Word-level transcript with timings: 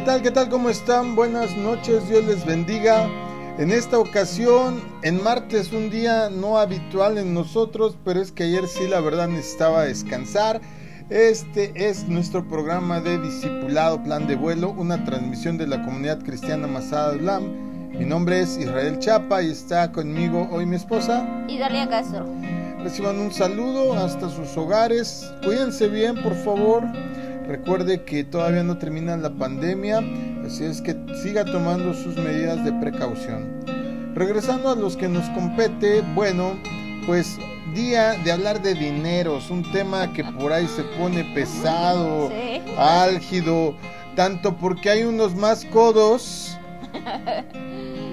¿Qué 0.00 0.06
tal? 0.06 0.22
¿Qué 0.22 0.30
tal? 0.30 0.48
¿Cómo 0.48 0.70
están? 0.70 1.14
Buenas 1.14 1.54
noches, 1.58 2.08
Dios 2.08 2.24
les 2.24 2.46
bendiga. 2.46 3.06
En 3.58 3.70
esta 3.70 3.98
ocasión, 3.98 4.80
en 5.02 5.22
martes, 5.22 5.74
un 5.74 5.90
día 5.90 6.30
no 6.30 6.56
habitual 6.56 7.18
en 7.18 7.34
nosotros, 7.34 7.98
pero 8.02 8.22
es 8.22 8.32
que 8.32 8.44
ayer 8.44 8.66
sí 8.66 8.88
la 8.88 9.00
verdad 9.00 9.28
necesitaba 9.28 9.84
descansar. 9.84 10.62
Este 11.10 11.72
es 11.74 12.08
nuestro 12.08 12.48
programa 12.48 13.02
de 13.02 13.18
discipulado 13.18 14.02
Plan 14.02 14.26
de 14.26 14.36
Vuelo, 14.36 14.70
una 14.70 15.04
transmisión 15.04 15.58
de 15.58 15.66
la 15.66 15.84
comunidad 15.84 16.24
cristiana 16.24 16.66
Masada 16.66 17.16
Lam. 17.16 17.90
Mi 17.90 18.06
nombre 18.06 18.40
es 18.40 18.56
Israel 18.56 19.00
Chapa 19.00 19.42
y 19.42 19.50
está 19.50 19.92
conmigo 19.92 20.48
hoy 20.50 20.64
mi 20.64 20.76
esposa. 20.76 21.28
Idalia 21.46 21.86
Castro. 21.86 22.24
Reciban 22.82 23.18
un 23.18 23.30
saludo 23.30 23.92
hasta 23.92 24.30
sus 24.30 24.56
hogares. 24.56 25.30
Cuídense 25.44 25.88
bien, 25.88 26.22
por 26.22 26.34
favor. 26.36 26.84
Recuerde 27.50 28.04
que 28.04 28.22
todavía 28.22 28.62
no 28.62 28.78
termina 28.78 29.16
la 29.16 29.30
pandemia, 29.30 30.04
así 30.46 30.62
es 30.62 30.80
que 30.80 30.96
siga 31.20 31.44
tomando 31.44 31.94
sus 31.94 32.14
medidas 32.16 32.64
de 32.64 32.72
precaución. 32.74 33.64
Regresando 34.14 34.68
a 34.68 34.76
los 34.76 34.96
que 34.96 35.08
nos 35.08 35.28
compete, 35.30 36.02
bueno, 36.14 36.56
pues 37.08 37.36
día 37.74 38.12
de 38.22 38.30
hablar 38.30 38.62
de 38.62 38.74
dineros, 38.74 39.50
un 39.50 39.68
tema 39.72 40.12
que 40.12 40.22
por 40.22 40.52
ahí 40.52 40.68
se 40.68 40.84
pone 40.96 41.24
pesado, 41.34 42.28
Sí. 42.30 42.62
álgido, 42.78 43.74
tanto 44.14 44.56
porque 44.56 44.88
hay 44.88 45.02
unos 45.02 45.34
más 45.34 45.64
codos, 45.64 46.56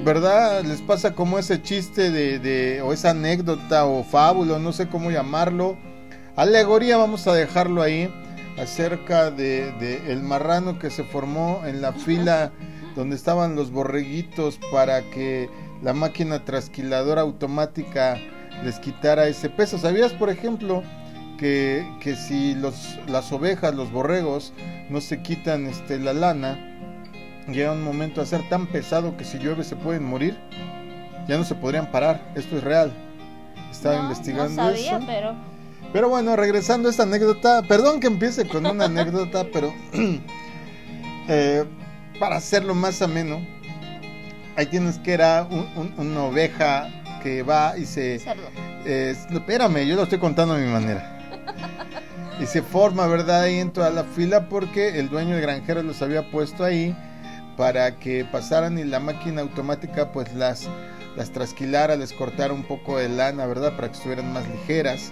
¿verdad? 0.04 0.64
Les 0.64 0.82
pasa 0.82 1.14
como 1.14 1.38
ese 1.38 1.62
chiste 1.62 2.10
de, 2.10 2.40
de 2.40 2.82
o 2.82 2.92
esa 2.92 3.12
anécdota 3.12 3.86
o 3.86 4.04
fábula, 4.04 4.58
no 4.58 4.74
sé 4.74 4.88
cómo 4.88 5.12
llamarlo, 5.12 5.78
alegoría, 6.36 6.98
vamos 6.98 7.28
a 7.28 7.36
dejarlo 7.36 7.84
ahí, 7.84 8.12
acerca 8.58 9.32
de, 9.32 9.72
de 9.74 10.12
el 10.12 10.22
marrano 10.24 10.80
que 10.80 10.90
se 10.90 11.04
formó 11.04 11.62
en 11.66 11.82
la 11.82 11.94
fila 11.94 12.52
donde 12.96 13.16
estaban 13.16 13.56
los 13.56 13.72
borreguitos 13.72 14.60
para 14.72 15.02
que 15.12 15.50
la 15.84 15.94
máquina 15.94 16.44
trasquiladora 16.44 17.22
automática 17.22 18.18
les 18.64 18.80
quitara 18.80 19.28
ese 19.28 19.50
peso. 19.50 19.78
¿Sabías, 19.78 20.14
por 20.14 20.32
ejemplo, 20.32 20.82
que, 21.38 21.86
que 22.02 22.16
si 22.16 22.56
los, 22.56 22.98
las 23.08 23.32
ovejas, 23.32 23.76
los 23.76 23.92
borregos, 23.92 24.54
no 24.90 25.00
se 25.02 25.22
quitan 25.22 25.68
este, 25.68 26.00
la 26.00 26.14
lana, 26.14 26.58
llega 27.48 27.72
un 27.74 27.84
momento 27.84 28.22
a 28.22 28.26
ser 28.26 28.42
tan 28.50 28.66
pesado 28.66 29.16
que 29.16 29.24
si 29.26 29.38
llueve 29.38 29.64
se 29.64 29.76
pueden 29.76 30.04
morir? 30.04 30.36
Ya 31.28 31.38
no 31.38 31.44
se 31.44 31.54
podrían 31.54 31.92
parar. 31.92 32.32
Esto 32.34 32.58
es 32.58 32.64
real. 32.64 32.92
Estaba 33.70 33.98
No, 33.98 34.04
investigando 34.04 34.50
No 34.64 34.70
sabía, 34.70 34.98
eso. 34.98 35.06
pero 35.06 35.36
Pero 35.94 36.10
bueno, 36.10 36.36
regresando 36.36 36.88
a 36.90 36.92
esta 36.92 37.04
anécdota, 37.04 37.64
perdón 37.64 38.00
que 38.00 38.08
empiece 38.08 38.48
con 38.48 38.66
una 38.66 38.86
anécdota, 38.86 39.46
pero 39.52 39.74
eh, 41.28 41.66
para 42.20 42.36
hacerlo 42.38 42.76
más 42.76 43.02
ameno, 43.02 43.46
ahí 44.56 44.66
tienes 44.68 45.00
que 45.00 45.14
era 45.14 45.48
un- 45.50 45.68
un- 45.76 45.94
una 45.98 46.24
oveja 46.24 46.90
que 47.24 47.42
va 47.44 47.78
y 47.78 47.86
se... 47.86 48.20
eh, 48.86 49.16
espérame, 49.32 49.86
yo 49.88 49.96
lo 49.96 50.04
estoy 50.04 50.20
contando 50.20 50.54
a 50.56 50.58
mi 50.58 50.68
manera. 50.72 51.14
Y 52.40 52.46
se 52.46 52.62
forma, 52.62 53.08
¿verdad? 53.08 53.42
Ahí 53.44 53.58
en 53.60 53.72
toda 53.72 53.90
la 53.90 54.04
fila 54.04 54.48
porque 54.50 55.00
el 55.00 55.10
dueño 55.10 55.32
del 55.36 55.42
granjero 55.42 55.82
los 55.82 56.02
había 56.04 56.30
puesto 56.30 56.64
ahí 56.64 56.96
para 57.56 57.98
que 57.98 58.24
pasaran 58.26 58.78
y 58.78 58.84
la 58.84 59.00
máquina 59.00 59.42
automática 59.42 60.12
pues 60.12 60.32
las, 60.36 60.68
las 61.16 61.32
trasquilara, 61.32 61.96
les 61.96 62.14
cortara 62.14 62.54
un 62.54 62.64
poco 62.64 62.98
de 63.00 63.10
lana, 63.10 63.48
¿verdad? 63.48 63.76
Para 63.76 63.88
que 63.90 63.96
estuvieran 63.96 64.32
más 64.34 64.48
ligeras. 64.50 65.12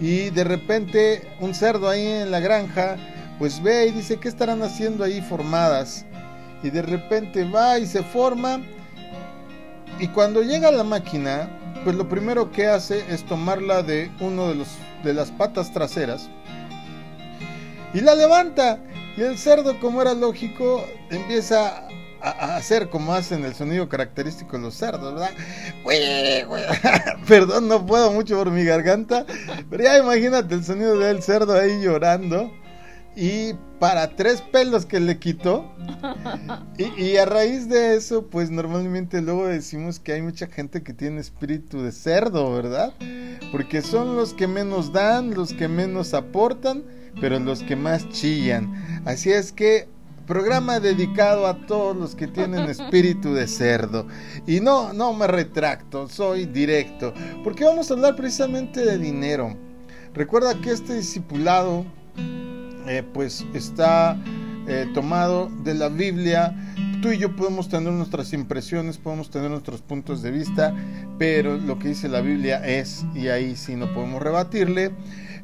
Y 0.00 0.30
de 0.30 0.44
repente 0.44 1.28
un 1.40 1.54
cerdo 1.54 1.88
ahí 1.88 2.06
en 2.06 2.30
la 2.30 2.40
granja 2.40 2.96
pues 3.38 3.62
ve 3.62 3.86
y 3.86 3.90
dice, 3.90 4.18
¿qué 4.18 4.28
estarán 4.28 4.62
haciendo 4.62 5.04
ahí 5.04 5.20
formadas? 5.20 6.04
Y 6.62 6.70
de 6.70 6.82
repente 6.82 7.44
va 7.44 7.78
y 7.78 7.86
se 7.86 8.02
forma. 8.02 8.60
Y 9.98 10.08
cuando 10.08 10.42
llega 10.42 10.70
la 10.70 10.84
máquina, 10.84 11.48
pues 11.84 11.96
lo 11.96 12.08
primero 12.08 12.50
que 12.50 12.66
hace 12.66 13.04
es 13.12 13.24
tomarla 13.24 13.82
de 13.82 14.10
uno 14.20 14.48
de 14.48 14.54
los 14.54 14.68
de 15.02 15.12
las 15.12 15.30
patas 15.30 15.70
traseras 15.72 16.30
y 17.94 18.00
la 18.00 18.14
levanta. 18.14 18.80
Y 19.16 19.22
el 19.22 19.38
cerdo, 19.38 19.78
como 19.78 20.02
era 20.02 20.12
lógico, 20.12 20.84
empieza 21.10 21.86
a, 22.24 22.56
hacer 22.56 22.88
como 22.88 23.12
hacen 23.12 23.44
el 23.44 23.54
sonido 23.54 23.88
característico 23.88 24.56
de 24.56 24.62
los 24.62 24.74
cerdos, 24.74 25.14
¿verdad? 25.14 25.30
Perdón, 27.28 27.68
no 27.68 27.84
puedo 27.84 28.10
mucho 28.12 28.36
por 28.38 28.50
mi 28.50 28.64
garganta, 28.64 29.26
pero 29.70 29.84
ya 29.84 29.98
imagínate 29.98 30.54
el 30.54 30.64
sonido 30.64 30.98
del 30.98 31.22
cerdo 31.22 31.54
ahí 31.58 31.80
llorando. 31.82 32.50
Y 33.16 33.52
para 33.78 34.16
tres 34.16 34.40
pelos 34.40 34.86
que 34.86 34.98
le 34.98 35.20
quitó, 35.20 35.72
y, 36.76 37.00
y 37.00 37.16
a 37.16 37.24
raíz 37.24 37.68
de 37.68 37.94
eso, 37.94 38.26
pues 38.26 38.50
normalmente 38.50 39.22
luego 39.22 39.46
decimos 39.46 40.00
que 40.00 40.14
hay 40.14 40.22
mucha 40.22 40.48
gente 40.48 40.82
que 40.82 40.94
tiene 40.94 41.20
espíritu 41.20 41.80
de 41.82 41.92
cerdo, 41.92 42.52
¿verdad? 42.52 42.92
Porque 43.52 43.82
son 43.82 44.16
los 44.16 44.34
que 44.34 44.48
menos 44.48 44.92
dan, 44.92 45.32
los 45.32 45.52
que 45.52 45.68
menos 45.68 46.12
aportan, 46.12 46.82
pero 47.20 47.38
los 47.38 47.62
que 47.62 47.76
más 47.76 48.08
chillan. 48.08 49.02
Así 49.04 49.30
es 49.30 49.52
que 49.52 49.88
programa 50.26 50.80
dedicado 50.80 51.46
a 51.46 51.66
todos 51.66 51.96
los 51.96 52.14
que 52.14 52.26
tienen 52.26 52.60
espíritu 52.70 53.34
de 53.34 53.46
cerdo. 53.46 54.06
Y 54.46 54.60
no, 54.60 54.92
no 54.92 55.12
me 55.12 55.26
retracto, 55.26 56.08
soy 56.08 56.46
directo, 56.46 57.12
porque 57.42 57.64
vamos 57.64 57.90
a 57.90 57.94
hablar 57.94 58.16
precisamente 58.16 58.84
de 58.84 58.98
dinero. 58.98 59.56
Recuerda 60.14 60.54
que 60.60 60.70
este 60.70 60.94
discipulado 60.94 61.84
eh, 62.86 63.02
pues 63.12 63.44
está 63.54 64.16
eh, 64.66 64.86
tomado 64.94 65.50
de 65.62 65.74
la 65.74 65.88
Biblia. 65.88 66.54
Tú 67.02 67.10
y 67.10 67.18
yo 67.18 67.34
podemos 67.36 67.68
tener 67.68 67.92
nuestras 67.92 68.32
impresiones, 68.32 68.96
podemos 68.96 69.28
tener 69.30 69.50
nuestros 69.50 69.82
puntos 69.82 70.22
de 70.22 70.30
vista, 70.30 70.74
pero 71.18 71.58
lo 71.58 71.78
que 71.78 71.88
dice 71.88 72.08
la 72.08 72.20
Biblia 72.20 72.64
es, 72.66 73.04
y 73.14 73.28
ahí 73.28 73.56
sí 73.56 73.74
no 73.74 73.92
podemos 73.92 74.22
rebatirle. 74.22 74.92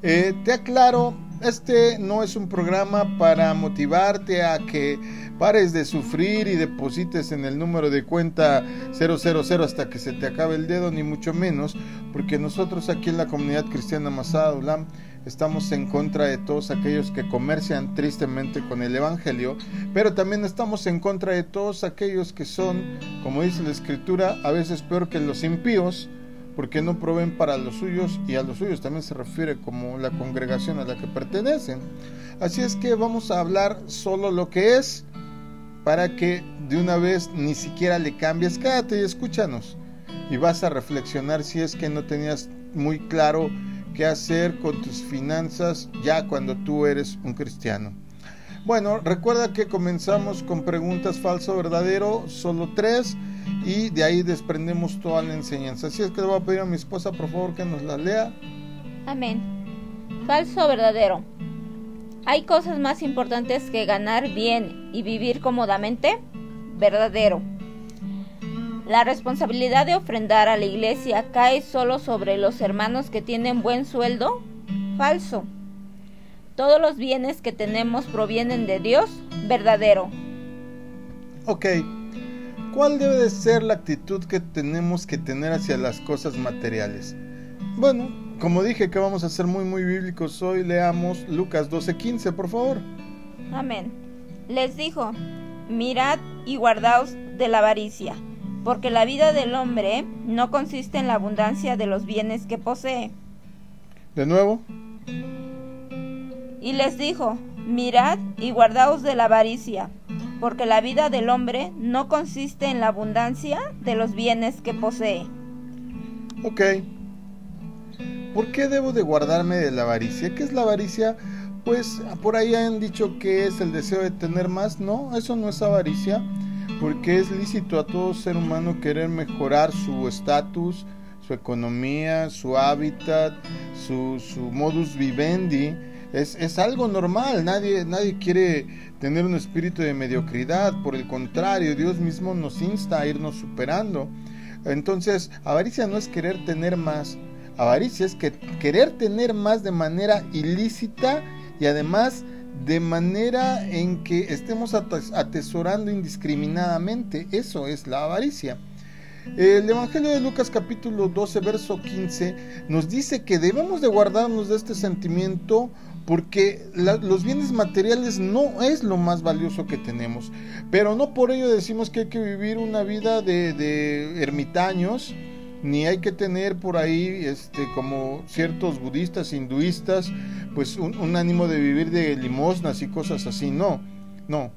Eh, 0.03 0.35
te 0.45 0.53
aclaro, 0.53 1.15
este 1.41 1.99
no 1.99 2.23
es 2.23 2.37
un 2.37 2.49
programa 2.49 3.17
para 3.19 3.55
motivarte 3.55 4.43
a 4.43 4.59
que 4.59 4.99
pares 5.39 5.73
de 5.73 5.85
sufrir 5.85 6.47
y 6.49 6.57
deposites 6.57 7.33
en 7.33 7.45
el 7.45 7.59
número 7.59 7.89
de 7.89 8.05
cuenta 8.05 8.63
000 8.93 9.65
hasta 9.65 9.89
que 9.89 9.99
se 9.99 10.13
te 10.13 10.27
acabe 10.27 10.57
el 10.57 10.67
dedo, 10.67 10.91
ni 10.91 11.03
mucho 11.03 11.33
menos, 11.33 11.77
porque 12.13 12.39
nosotros 12.39 12.89
aquí 12.91 13.09
en 13.09 13.17
la 13.17 13.27
comunidad 13.27 13.65
cristiana 13.67 14.11
Masada 14.11 14.53
Ulam 14.53 14.87
estamos 15.25 15.73
en 15.73 15.87
contra 15.87 16.27
de 16.27 16.39
todos 16.39 16.71
aquellos 16.71 17.11
que 17.11 17.29
comercian 17.29 17.95
tristemente 17.95 18.61
con 18.69 18.83
el 18.83 18.95
Evangelio, 18.95 19.57
pero 19.95 20.15
también 20.15 20.45
estamos 20.45 20.87
en 20.87 21.01
contra 21.01 21.33
de 21.33 21.43
todos 21.43 21.85
aquellos 21.85 22.33
que 22.33 22.45
son, 22.45 22.99
como 23.23 23.43
dice 23.43 23.63
la 23.63 23.71
Escritura, 23.71 24.37
a 24.45 24.51
veces 24.51 24.83
peor 24.83 25.09
que 25.09 25.21
los 25.21 25.43
impíos, 25.43 26.09
porque 26.57 26.83
no 26.83 26.99
proveen 26.99 27.37
para 27.37 27.57
los 27.57 27.77
suyos 27.77 28.19
y 28.27 28.35
a 28.35 28.43
los 28.43 28.59
suyos 28.59 28.81
también 28.81 29.03
se 29.03 29.15
refiere 29.15 29.61
como 29.61 29.99
la 29.99 30.11
congregación 30.11 30.79
a 30.79 30.85
la 30.85 30.97
que 30.97 31.07
pertenecen. 31.07 31.81
Así 32.41 32.61
es 32.63 32.77
que 32.77 32.95
vamos 32.95 33.31
a 33.31 33.41
hablar 33.41 33.79
solo 33.87 34.31
lo 34.31 34.51
que 34.51 34.77
es 34.77 35.05
para 35.85 36.17
que 36.17 36.43
de 36.69 36.79
una 36.79 36.97
vez 36.97 37.31
ni 37.35 37.55
siquiera 37.55 37.99
le 37.99 38.17
cambies. 38.17 38.59
Quédate 38.59 39.01
y 39.01 39.05
escúchanos 39.05 39.77
y 40.31 40.37
vas 40.37 40.63
a 40.63 40.71
reflexionar 40.71 41.43
si 41.43 41.61
es 41.61 41.75
que 41.75 41.89
no 41.89 42.05
tenías 42.05 42.49
muy 42.75 42.99
claro 43.09 43.51
qué 43.95 44.07
hacer 44.07 44.59
con 44.61 44.81
tus 44.83 45.03
finanzas 45.03 45.89
ya 46.05 46.27
cuando 46.27 46.57
tú 46.59 46.87
eres 46.87 47.19
un 47.25 47.35
cristiano. 47.35 47.93
Bueno, 48.65 48.99
recuerda 48.99 49.53
que 49.53 49.67
comenzamos 49.67 50.43
con 50.43 50.65
preguntas 50.65 51.19
falso 51.19 51.57
verdadero, 51.57 52.25
solo 52.29 52.71
tres, 52.77 53.17
y 53.65 53.91
de 53.91 54.05
ahí 54.05 54.23
desprendemos 54.23 55.01
toda 55.01 55.23
la 55.23 55.35
enseñanza. 55.35 55.89
Así 55.89 56.03
es 56.03 56.11
que 56.11 56.21
le 56.21 56.27
voy 56.27 56.37
a 56.37 56.45
pedir 56.45 56.61
a 56.61 56.65
mi 56.65 56.77
esposa, 56.77 57.13
por 57.13 57.29
favor, 57.29 57.55
que 57.55 57.65
nos 57.65 57.83
la 57.83 57.97
lea. 57.97 58.33
Amén. 59.07 59.41
Falso 60.27 60.65
o 60.65 60.69
verdadero. 60.69 61.23
¿Hay 62.27 62.43
cosas 62.43 62.79
más 62.79 63.03
importantes 63.03 63.71
que 63.71 63.87
ganar 63.87 64.29
bien 64.29 64.91
y 64.93 65.03
vivir 65.03 65.41
cómodamente? 65.41 66.19
Verdadero. 66.79 67.43
La 68.87 69.05
responsabilidad 69.05 69.87
de 69.87 69.95
ofrendar 69.95 70.49
a 70.49 70.57
la 70.57 70.65
iglesia 70.65 71.27
cae 71.33 71.63
solo 71.63 71.99
sobre 71.99 72.37
los 72.37 72.61
hermanos 72.61 73.09
que 73.09 73.23
tienen 73.23 73.63
buen 73.63 73.85
sueldo? 73.85 74.43
Falso. 74.97 75.45
Todos 76.57 76.81
los 76.81 76.97
bienes 76.97 77.41
que 77.41 77.53
tenemos 77.53 78.05
provienen 78.07 78.67
de 78.67 78.81
Dios? 78.81 79.11
Verdadero. 79.47 80.11
Ok, 81.47 81.67
¿cuál 82.71 82.99
debe 82.99 83.17
de 83.17 83.31
ser 83.31 83.63
la 83.63 83.75
actitud 83.75 84.25
que 84.25 84.41
tenemos 84.41 85.07
que 85.07 85.19
tener 85.19 85.53
hacia 85.53 85.77
las 85.77 86.01
cosas 86.01 86.37
materiales? 86.37 87.17
Bueno, 87.77 88.11
como 88.39 88.63
dije 88.63 88.91
que 88.91 88.99
vamos 88.99 89.25
a 89.25 89.29
ser 89.29 89.47
muy 89.47 89.65
muy 89.65 89.85
bíblicos 89.85 90.43
hoy, 90.43 90.65
leamos 90.65 91.29
Lucas 91.29 91.71
12:15, 91.71 92.33
por 92.33 92.49
favor. 92.49 92.83
Amén. 93.51 93.93
Les 94.49 94.77
dijo, 94.77 95.13
mirad 95.69 96.19
y 96.45 96.57
guardaos 96.57 97.19
de 97.39 97.49
la 97.49 97.59
avaricia, 97.59 98.25
porque 98.65 98.91
la 98.91 99.05
vida 99.05 99.33
del 99.33 99.55
hombre 99.55 100.05
no 100.27 100.51
consiste 100.51 100.99
en 100.99 101.07
la 101.07 101.15
abundancia 101.15 101.77
de 101.77 101.87
los 101.87 102.07
bienes 102.07 102.47
que 102.47 102.59
posee. 102.59 103.13
De 104.15 104.27
nuevo, 104.27 104.63
Y 106.61 106.73
les 106.75 106.99
dijo, 106.99 107.39
mirad 107.57 108.19
y 108.37 108.51
guardaos 108.51 109.03
de 109.03 109.15
la 109.15 109.25
avaricia, 109.27 109.91
porque 110.41 110.67
la 110.67 110.81
vida 110.81 111.11
del 111.11 111.29
hombre 111.29 111.71
no 111.77 112.09
consiste 112.09 112.67
en 112.67 112.81
la 112.81 112.89
abundancia 112.89 113.59
de 113.83 113.95
los 113.95 114.15
bienes 114.15 114.63
que 114.63 114.75
posee. 114.75 115.27
Ok. 116.43 116.63
¿Por 118.35 118.51
qué 118.53 118.69
debo 118.69 118.93
de 118.93 119.03
guardarme 119.03 119.57
de 119.57 119.71
la 119.71 119.83
avaricia? 119.83 120.35
¿Qué 120.35 120.43
es 120.43 120.53
la 120.53 120.63
avaricia? 120.63 121.17
Pues 121.65 122.01
por 122.23 122.37
ahí 122.37 122.55
han 122.55 122.81
dicho 122.81 123.19
que 123.19 123.47
es 123.47 123.61
el 123.61 123.73
deseo 123.73 124.01
de 124.01 124.11
tener 124.11 124.49
más. 124.49 124.81
No, 124.81 125.17
eso 125.17 125.37
no 125.37 125.49
es 125.49 125.61
avaricia, 125.61 126.25
porque 126.81 127.19
es 127.19 127.31
lícito 127.31 127.79
a 127.79 127.87
todo 127.87 128.15
ser 128.15 128.37
humano 128.37 128.81
querer 128.81 129.09
mejorar 129.09 129.73
su 129.73 130.09
estatus, 130.09 130.87
su 131.27 131.35
economía, 131.35 132.31
su 132.31 132.57
hábitat, 132.57 133.35
su, 133.75 134.19
su 134.19 134.41
modus 134.51 134.97
vivendi. 134.97 135.77
Es, 136.13 136.37
es, 136.41 136.59
algo 136.59 136.89
normal, 136.89 137.45
nadie, 137.45 137.85
nadie 137.85 138.19
quiere 138.19 138.67
tener 138.99 139.25
un 139.25 139.35
espíritu 139.35 139.83
de 139.83 139.95
mediocridad, 139.95 140.83
por 140.83 140.97
el 140.97 141.07
contrario, 141.07 141.77
Dios 141.77 141.99
mismo 141.99 142.35
nos 142.35 142.61
insta 142.61 143.01
a 143.01 143.07
irnos 143.07 143.37
superando. 143.37 144.09
Entonces, 144.65 145.31
avaricia 145.45 145.87
no 145.87 145.97
es 145.97 146.09
querer 146.09 146.45
tener 146.45 146.77
más, 146.77 147.17
avaricia 147.57 148.07
es 148.07 148.15
que 148.15 148.33
querer 148.59 148.99
tener 148.99 149.35
más 149.35 149.63
de 149.63 149.71
manera 149.71 150.25
ilícita 150.33 151.23
y 151.61 151.67
además 151.67 152.25
de 152.65 152.81
manera 152.81 153.67
en 153.69 154.03
que 154.03 154.33
estemos 154.33 154.75
atesorando 154.75 155.91
indiscriminadamente. 155.91 157.27
Eso 157.31 157.67
es 157.69 157.87
la 157.87 158.05
avaricia. 158.05 158.59
El 159.37 159.69
Evangelio 159.69 160.11
de 160.11 160.21
Lucas 160.21 160.51
capítulo 160.51 161.09
12, 161.09 161.41
verso 161.41 161.81
15 161.81 162.65
nos 162.69 162.89
dice 162.89 163.23
que 163.23 163.39
debemos 163.39 163.81
de 163.81 163.89
guardarnos 163.89 164.49
de 164.49 164.57
este 164.57 164.75
sentimiento 164.75 165.71
porque 166.11 166.67
los 166.75 167.23
bienes 167.23 167.53
materiales 167.53 168.19
no 168.19 168.63
es 168.63 168.83
lo 168.83 168.97
más 168.97 169.23
valioso 169.23 169.69
que 169.69 169.77
tenemos, 169.77 170.33
pero 170.69 170.97
no 170.97 171.15
por 171.15 171.31
ello 171.31 171.49
decimos 171.49 171.89
que 171.89 172.01
hay 172.01 172.07
que 172.07 172.19
vivir 172.19 172.59
una 172.59 172.83
vida 172.83 173.23
de, 173.23 174.21
ermitaños, 174.21 175.15
ni 175.63 175.87
hay 175.87 175.99
que 175.99 176.11
tener 176.11 176.57
por 176.57 176.77
ahí, 176.79 177.07
este, 177.07 177.65
como 177.77 178.25
ciertos 178.27 178.81
budistas, 178.81 179.33
hinduistas, 179.33 180.11
pues 180.53 180.79
un, 180.79 181.15
ánimo 181.15 181.47
de 181.47 181.61
vivir 181.61 181.93
de 181.93 182.17
limosnas 182.17 182.83
y 182.83 182.89
cosas 182.89 183.29
así, 183.29 183.53
no, 183.53 183.81
no. 184.27 184.51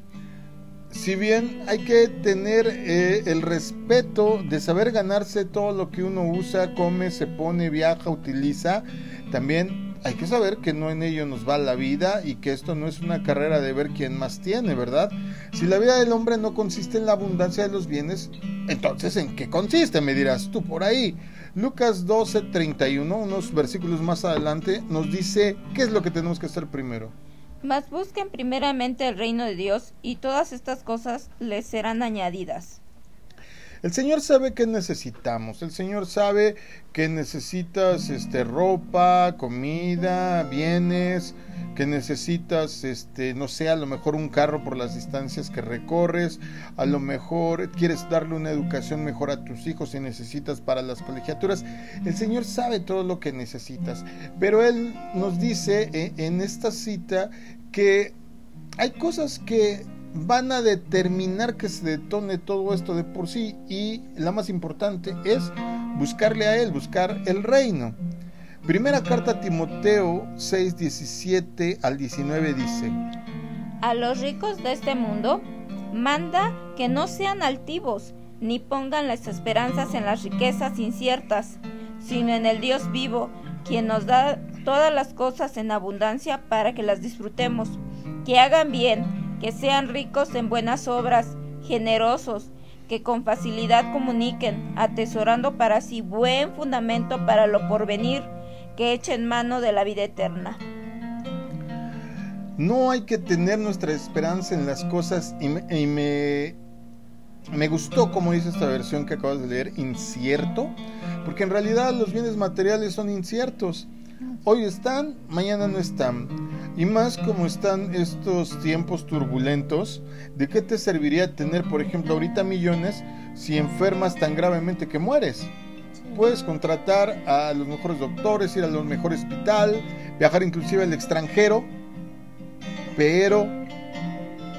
Si 0.90 1.14
bien 1.14 1.62
hay 1.68 1.86
que 1.86 2.08
tener 2.08 2.66
eh, 2.68 3.26
el 3.28 3.44
respeto 3.44 4.42
de 4.50 4.60
saber 4.60 4.92
ganarse 4.92 5.46
todo 5.46 5.72
lo 5.72 5.92
que 5.92 6.02
uno 6.02 6.28
usa, 6.28 6.74
come, 6.74 7.12
se 7.12 7.28
pone, 7.28 7.70
viaja, 7.70 8.10
utiliza, 8.10 8.84
también 9.32 9.93
hay 10.04 10.16
que 10.16 10.28
saber 10.28 10.58
que 10.58 10.74
no 10.74 10.90
en 10.90 11.02
ello 11.02 11.26
nos 11.26 11.48
va 11.48 11.58
la 11.58 11.76
vida 11.76 12.22
y 12.24 12.36
que 12.36 12.52
esto 12.52 12.76
no 12.76 12.88
es 12.88 13.00
una 13.00 13.24
carrera 13.24 13.62
de 13.62 13.74
ver 13.74 13.90
quién 13.90 14.18
más 14.18 14.42
tiene, 14.42 14.76
¿verdad? 14.76 15.10
Si 15.54 15.66
la 15.66 15.80
vida 15.80 15.98
del 15.98 16.12
hombre 16.12 16.38
no 16.38 16.54
consiste 16.54 16.98
en 16.98 17.06
la 17.06 17.14
abundancia 17.14 17.64
de 17.64 17.72
los 17.72 17.88
bienes, 17.88 18.30
entonces 18.68 19.16
¿en 19.16 19.36
qué 19.36 19.50
consiste? 19.50 20.02
Me 20.02 20.14
dirás 20.14 20.52
tú 20.52 20.62
por 20.62 20.84
ahí. 20.84 21.16
Lucas 21.56 22.06
12, 22.06 22.42
31, 22.52 23.16
unos 23.16 23.54
versículos 23.54 24.02
más 24.02 24.26
adelante, 24.26 24.84
nos 24.90 25.12
dice 25.12 25.56
qué 25.74 25.84
es 25.84 25.92
lo 25.92 26.02
que 26.02 26.12
tenemos 26.12 26.40
que 26.40 26.48
hacer 26.48 26.68
primero. 26.68 27.12
Mas 27.62 27.90
busquen 27.90 28.30
primeramente 28.30 29.08
el 29.08 29.18
reino 29.18 29.46
de 29.46 29.56
Dios 29.56 29.94
y 30.02 30.18
todas 30.18 30.52
estas 30.52 30.84
cosas 30.84 31.30
les 31.40 31.66
serán 31.66 32.04
añadidas. 32.04 32.83
El 33.84 33.92
Señor 33.92 34.22
sabe 34.22 34.54
que 34.54 34.66
necesitamos. 34.66 35.62
El 35.62 35.72
Señor 35.72 36.06
sabe 36.06 36.56
que 36.94 37.10
necesitas 37.10 38.10
este 38.10 38.46
ropa, 38.46 39.36
comida, 39.38 40.44
bienes, 40.44 41.36
que 41.76 41.86
necesitas 41.86 42.86
este 42.86 43.34
no 43.34 43.50
sé, 43.50 43.68
a 43.68 43.76
lo 43.76 43.86
mejor 43.86 44.16
un 44.16 44.30
carro 44.30 44.64
por 44.64 44.78
las 44.78 44.96
distancias 44.96 45.50
que 45.50 45.60
recorres, 45.60 46.40
a 46.78 46.86
lo 46.86 47.02
mejor 47.02 47.72
quieres 47.72 48.10
darle 48.10 48.36
una 48.36 48.52
educación 48.52 49.04
mejor 49.04 49.32
a 49.32 49.44
tus 49.44 49.68
hijos 49.68 49.94
y 49.94 50.00
necesitas 50.00 50.62
para 50.62 50.82
las 50.82 51.02
colegiaturas. 51.02 51.66
El 52.06 52.16
Señor 52.16 52.46
sabe 52.46 52.80
todo 52.80 53.04
lo 53.04 53.20
que 53.20 53.34
necesitas, 53.34 54.06
pero 54.40 54.64
él 54.64 54.96
nos 55.14 55.42
dice 55.42 55.90
eh, 55.92 56.14
en 56.16 56.40
esta 56.40 56.72
cita 56.72 57.30
que 57.74 58.14
hay 58.78 58.92
cosas 58.92 59.40
que 59.40 59.86
van 60.14 60.52
a 60.52 60.62
determinar 60.62 61.56
que 61.56 61.70
se 61.70 61.86
detone 61.86 62.38
todo 62.38 62.74
esto 62.74 62.96
de 62.96 63.04
por 63.04 63.28
sí 63.28 63.56
y 63.68 64.02
la 64.16 64.32
más 64.32 64.50
importante 64.50 65.16
es 65.26 65.52
buscarle 65.98 66.46
a 66.48 66.58
Él, 66.58 66.72
buscar 66.72 67.22
el 67.26 67.44
reino. 67.44 67.96
Primera 68.66 69.04
carta 69.04 69.32
a 69.32 69.42
Timoteo 69.42 70.26
6, 70.38 70.78
17 70.78 71.80
al 71.82 71.98
19 71.98 72.54
dice, 72.54 72.92
A 73.82 73.94
los 73.94 74.22
ricos 74.22 74.62
de 74.64 74.72
este 74.72 74.96
mundo 74.96 75.42
manda 75.94 76.54
que 76.78 76.88
no 76.88 77.08
sean 77.08 77.44
altivos, 77.44 78.14
ni 78.40 78.60
pongan 78.60 79.08
las 79.08 79.28
esperanzas 79.28 79.94
en 79.94 80.06
las 80.06 80.24
riquezas 80.24 80.80
inciertas, 80.80 81.58
sino 82.00 82.30
en 82.34 82.46
el 82.46 82.62
Dios 82.62 82.92
vivo, 82.92 83.30
quien 83.66 83.88
nos 83.88 84.06
da 84.06 84.40
todas 84.64 84.94
las 84.94 85.14
cosas 85.14 85.58
en 85.58 85.72
abundancia 85.72 86.42
para 86.50 86.74
que 86.74 86.84
las 86.84 87.02
disfrutemos, 87.02 87.70
que 88.26 88.40
hagan 88.40 88.72
bien, 88.72 89.23
que 89.44 89.52
sean 89.52 89.90
ricos 89.90 90.34
en 90.36 90.48
buenas 90.48 90.88
obras, 90.88 91.28
generosos, 91.68 92.50
que 92.88 93.04
con 93.04 93.26
facilidad 93.26 93.92
comuniquen, 93.92 94.72
atesorando 94.78 95.58
para 95.58 95.82
sí 95.82 96.00
buen 96.00 96.54
fundamento 96.54 97.26
para 97.26 97.46
lo 97.46 97.68
porvenir, 97.68 98.24
que 98.78 98.94
echen 98.94 99.28
mano 99.28 99.60
de 99.60 99.74
la 99.74 99.84
vida 99.84 100.02
eterna. 100.04 100.58
No 102.58 102.90
hay 102.90 103.02
que 103.02 103.18
tener 103.18 103.60
nuestra 103.60 103.92
esperanza 103.92 104.56
en 104.56 104.66
las 104.66 104.86
cosas 104.86 105.36
y 105.42 105.50
me, 105.50 106.56
me, 107.52 107.68
gustó 107.68 108.14
como 108.14 108.32
dice 108.32 108.48
esta 108.48 108.68
versión 108.68 109.06
que 109.06 109.16
acabas 109.16 109.42
de 109.42 109.48
leer, 109.48 109.74
incierto, 109.76 110.70
porque 111.26 111.44
en 111.44 111.50
realidad 111.50 111.94
los 111.94 112.14
bienes 112.14 112.38
materiales 112.38 112.94
son 112.94 113.10
inciertos. 113.10 113.90
Hoy 114.46 114.64
están, 114.64 115.16
mañana 115.28 115.68
no 115.68 115.80
están. 115.80 116.30
Y 116.76 116.86
más 116.86 117.18
como 117.20 117.46
están 117.46 117.94
estos 117.94 118.60
tiempos 118.62 119.06
turbulentos, 119.06 120.02
¿de 120.36 120.48
qué 120.48 120.62
te 120.62 120.80
serviría 120.80 121.36
tener, 121.36 121.64
por 121.66 121.82
ejemplo, 121.82 122.14
ahorita 122.14 122.44
millones 122.44 123.04
si 123.36 123.58
enfermas 123.58 124.16
tan 124.16 124.36
gravemente 124.36 124.88
que 124.88 124.98
mueres? 124.98 125.48
Puedes 126.16 126.42
contratar 126.42 127.22
a 127.28 127.54
los 127.54 127.68
mejores 127.68 128.00
doctores, 128.00 128.56
ir 128.58 128.64
a 128.64 128.68
los 128.68 128.86
mejores 128.86 129.20
hospital, 129.20 129.82
viajar 130.18 130.42
inclusive 130.42 130.84
al 130.84 130.94
extranjero, 130.94 131.64
pero 132.98 133.48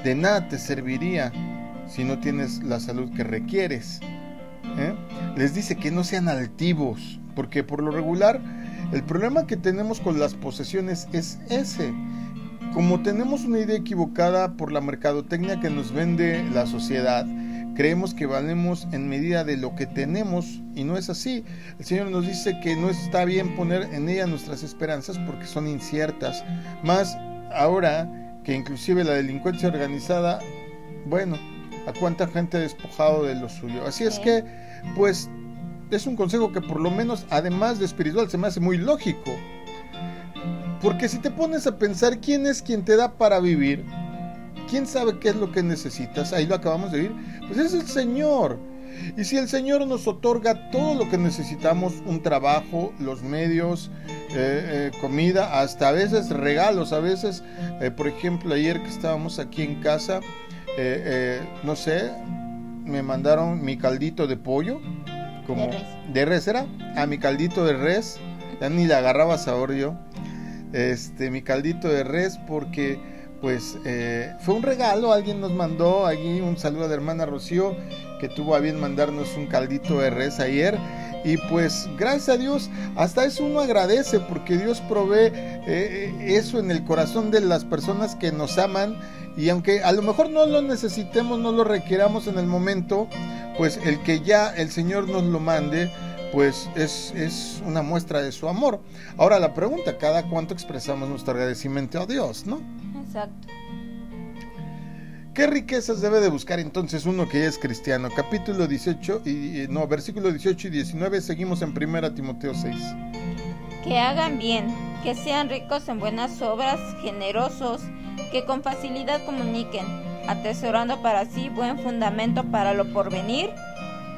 de 0.05 0.15
nada 0.15 0.47
te 0.47 0.57
serviría 0.57 1.33
si 1.87 2.05
no 2.05 2.19
tienes 2.19 2.63
la 2.63 2.79
salud 2.79 3.11
que 3.13 3.25
requieres. 3.25 3.99
¿eh? 4.77 4.93
Les 5.35 5.53
dice 5.53 5.75
que 5.75 5.91
no 5.91 6.05
sean 6.05 6.29
altivos, 6.29 7.19
porque 7.35 7.63
por 7.63 7.83
lo 7.83 7.91
regular 7.91 8.39
el 8.91 9.03
problema 9.03 9.47
que 9.47 9.57
tenemos 9.57 9.99
con 9.99 10.19
las 10.19 10.33
posesiones 10.33 11.07
es 11.11 11.39
ese. 11.49 11.93
Como 12.73 13.01
tenemos 13.01 13.45
una 13.45 13.59
idea 13.59 13.77
equivocada 13.77 14.57
por 14.57 14.71
la 14.71 14.81
mercadotecnia 14.81 15.59
que 15.59 15.69
nos 15.69 15.91
vende 15.93 16.43
la 16.53 16.65
sociedad, 16.65 17.25
creemos 17.75 18.13
que 18.13 18.25
valemos 18.25 18.87
en 18.91 19.07
medida 19.07 19.43
de 19.43 19.57
lo 19.57 19.75
que 19.75 19.85
tenemos 19.85 20.61
y 20.75 20.83
no 20.83 20.97
es 20.97 21.09
así. 21.09 21.43
El 21.79 21.85
Señor 21.85 22.09
nos 22.09 22.25
dice 22.25 22.59
que 22.61 22.75
no 22.75 22.89
está 22.89 23.25
bien 23.25 23.55
poner 23.55 23.83
en 23.93 24.09
ella 24.09 24.27
nuestras 24.27 24.63
esperanzas 24.63 25.17
porque 25.19 25.45
son 25.45 25.67
inciertas. 25.67 26.43
Más 26.83 27.15
ahora 27.53 28.09
que 28.43 28.53
inclusive 28.53 29.03
la 29.03 29.13
delincuencia 29.13 29.69
organizada, 29.69 30.39
bueno, 31.05 31.37
a 31.87 31.93
cuánta 31.93 32.27
gente 32.27 32.57
ha 32.57 32.61
despojado 32.61 33.23
de 33.23 33.35
lo 33.35 33.49
suyo. 33.49 33.85
Así 33.85 34.03
es 34.03 34.19
que, 34.19 34.43
pues 34.95 35.29
es 35.91 36.07
un 36.07 36.15
consejo 36.15 36.51
que 36.51 36.61
por 36.61 36.79
lo 36.79 36.91
menos, 36.91 37.25
además 37.29 37.79
de 37.79 37.85
espiritual, 37.85 38.29
se 38.29 38.37
me 38.37 38.47
hace 38.47 38.59
muy 38.59 38.77
lógico. 38.77 39.31
Porque 40.81 41.09
si 41.09 41.19
te 41.19 41.31
pones 41.31 41.67
a 41.67 41.77
pensar 41.77 42.19
quién 42.19 42.45
es 42.45 42.61
quien 42.61 42.83
te 42.85 42.95
da 42.95 43.17
para 43.17 43.39
vivir, 43.39 43.85
quién 44.69 44.85
sabe 44.85 45.19
qué 45.19 45.29
es 45.29 45.35
lo 45.35 45.51
que 45.51 45.63
necesitas, 45.63 46.33
ahí 46.33 46.45
lo 46.45 46.55
acabamos 46.55 46.91
de 46.91 47.01
oír, 47.01 47.15
pues 47.47 47.59
es 47.59 47.73
el 47.73 47.87
Señor. 47.87 48.59
Y 49.17 49.23
si 49.23 49.37
el 49.37 49.47
Señor 49.47 49.85
nos 49.87 50.07
otorga 50.07 50.69
todo 50.71 50.95
lo 50.95 51.09
que 51.09 51.17
necesitamos, 51.17 51.93
un 52.05 52.21
trabajo, 52.21 52.93
los 52.99 53.23
medios, 53.23 53.91
eh, 54.07 54.91
eh, 54.91 54.91
comida, 55.01 55.59
hasta 55.59 55.89
a 55.89 55.91
veces 55.91 56.29
regalos, 56.29 56.93
a 56.93 56.99
veces, 56.99 57.43
eh, 57.81 57.91
por 57.91 58.07
ejemplo, 58.07 58.53
ayer 58.53 58.81
que 58.81 58.89
estábamos 58.89 59.39
aquí 59.39 59.63
en 59.63 59.81
casa, 59.81 60.21
no 61.63 61.75
sé, 61.75 62.11
me 62.83 63.01
mandaron 63.01 63.63
mi 63.63 63.77
caldito 63.77 64.27
de 64.27 64.37
pollo, 64.37 64.81
como 65.45 65.69
de 66.13 66.25
res. 66.25 66.47
era 66.47 66.65
a 66.95 67.05
mi 67.05 67.17
caldito 67.17 67.65
de 67.65 67.73
res 67.73 68.19
ya 68.59 68.69
ni 68.69 68.85
le 68.85 68.93
agarraba 68.93 69.37
sabor 69.37 69.73
yo. 69.73 69.95
Este 70.73 71.29
mi 71.31 71.41
caldito 71.41 71.87
de 71.87 72.03
res 72.03 72.37
porque 72.47 72.99
pues 73.41 73.77
eh, 73.85 74.33
fue 74.41 74.55
un 74.55 74.63
regalo 74.63 75.13
alguien 75.13 75.39
nos 75.39 75.51
mandó 75.51 76.05
allí 76.05 76.41
un 76.41 76.57
saludo 76.57 76.85
a 76.85 76.87
la 76.87 76.95
hermana 76.95 77.25
Rocío 77.25 77.75
que 78.19 78.29
tuvo 78.29 78.55
a 78.55 78.59
bien 78.59 78.79
mandarnos 78.79 79.35
un 79.37 79.47
caldito 79.47 79.99
de 79.99 80.09
res 80.09 80.39
ayer. 80.39 80.77
Y 81.23 81.37
pues 81.37 81.89
gracias 81.97 82.29
a 82.29 82.37
Dios 82.37 82.69
hasta 82.95 83.25
eso 83.25 83.45
uno 83.45 83.59
agradece 83.59 84.19
porque 84.19 84.57
Dios 84.57 84.81
provee 84.81 85.31
eh, 85.33 86.13
eso 86.21 86.59
en 86.59 86.69
el 86.69 86.83
corazón 86.83 87.31
de 87.31 87.41
las 87.41 87.65
personas 87.65 88.15
que 88.15 88.31
nos 88.31 88.57
aman. 88.57 88.97
Y 89.37 89.49
aunque 89.49 89.83
a 89.83 89.91
lo 89.91 90.01
mejor 90.01 90.29
no 90.29 90.45
lo 90.45 90.61
necesitemos, 90.61 91.39
no 91.39 91.51
lo 91.51 91.63
requiramos 91.63 92.27
en 92.27 92.37
el 92.37 92.45
momento, 92.45 93.09
pues 93.57 93.77
el 93.83 93.99
que 94.01 94.21
ya 94.21 94.49
el 94.49 94.71
Señor 94.71 95.07
nos 95.07 95.23
lo 95.23 95.39
mande, 95.39 95.91
pues 96.31 96.69
es, 96.75 97.13
es, 97.15 97.61
una 97.65 97.81
muestra 97.81 98.21
de 98.21 98.31
su 98.31 98.47
amor. 98.49 98.81
Ahora 99.17 99.39
la 99.39 99.53
pregunta, 99.53 99.97
¿cada 99.97 100.27
cuánto 100.29 100.53
expresamos 100.53 101.07
nuestro 101.07 101.33
agradecimiento 101.33 102.01
a 102.01 102.05
Dios, 102.05 102.45
no? 102.45 102.61
Exacto. 103.05 103.47
¿Qué 105.33 105.47
riquezas 105.47 105.99
debe 105.99 106.21
de 106.21 106.29
buscar 106.29 106.61
entonces 106.61 107.05
uno 107.05 107.27
que 107.27 107.45
es 107.45 107.57
cristiano? 107.57 108.09
Capítulo 108.15 108.67
18 108.67 109.23
y 109.25 109.65
no, 109.69 109.85
versículo 109.85 110.29
18 110.29 110.69
y 110.69 110.71
19, 110.71 111.19
seguimos 111.19 111.61
en 111.61 111.73
1 111.77 112.13
Timoteo 112.13 112.53
6. 112.53 112.75
Que 113.83 113.99
hagan 113.99 114.39
bien, 114.39 114.73
que 115.03 115.13
sean 115.13 115.49
ricos 115.49 115.89
en 115.89 115.99
buenas 115.99 116.41
obras, 116.41 116.79
generosos, 117.01 117.81
que 118.31 118.45
con 118.45 118.63
facilidad 118.63 119.25
comuniquen, 119.25 119.85
atesorando 120.27 121.01
para 121.01 121.25
sí 121.25 121.49
buen 121.49 121.79
fundamento 121.79 122.43
para 122.45 122.73
lo 122.73 122.91
porvenir 122.93 123.51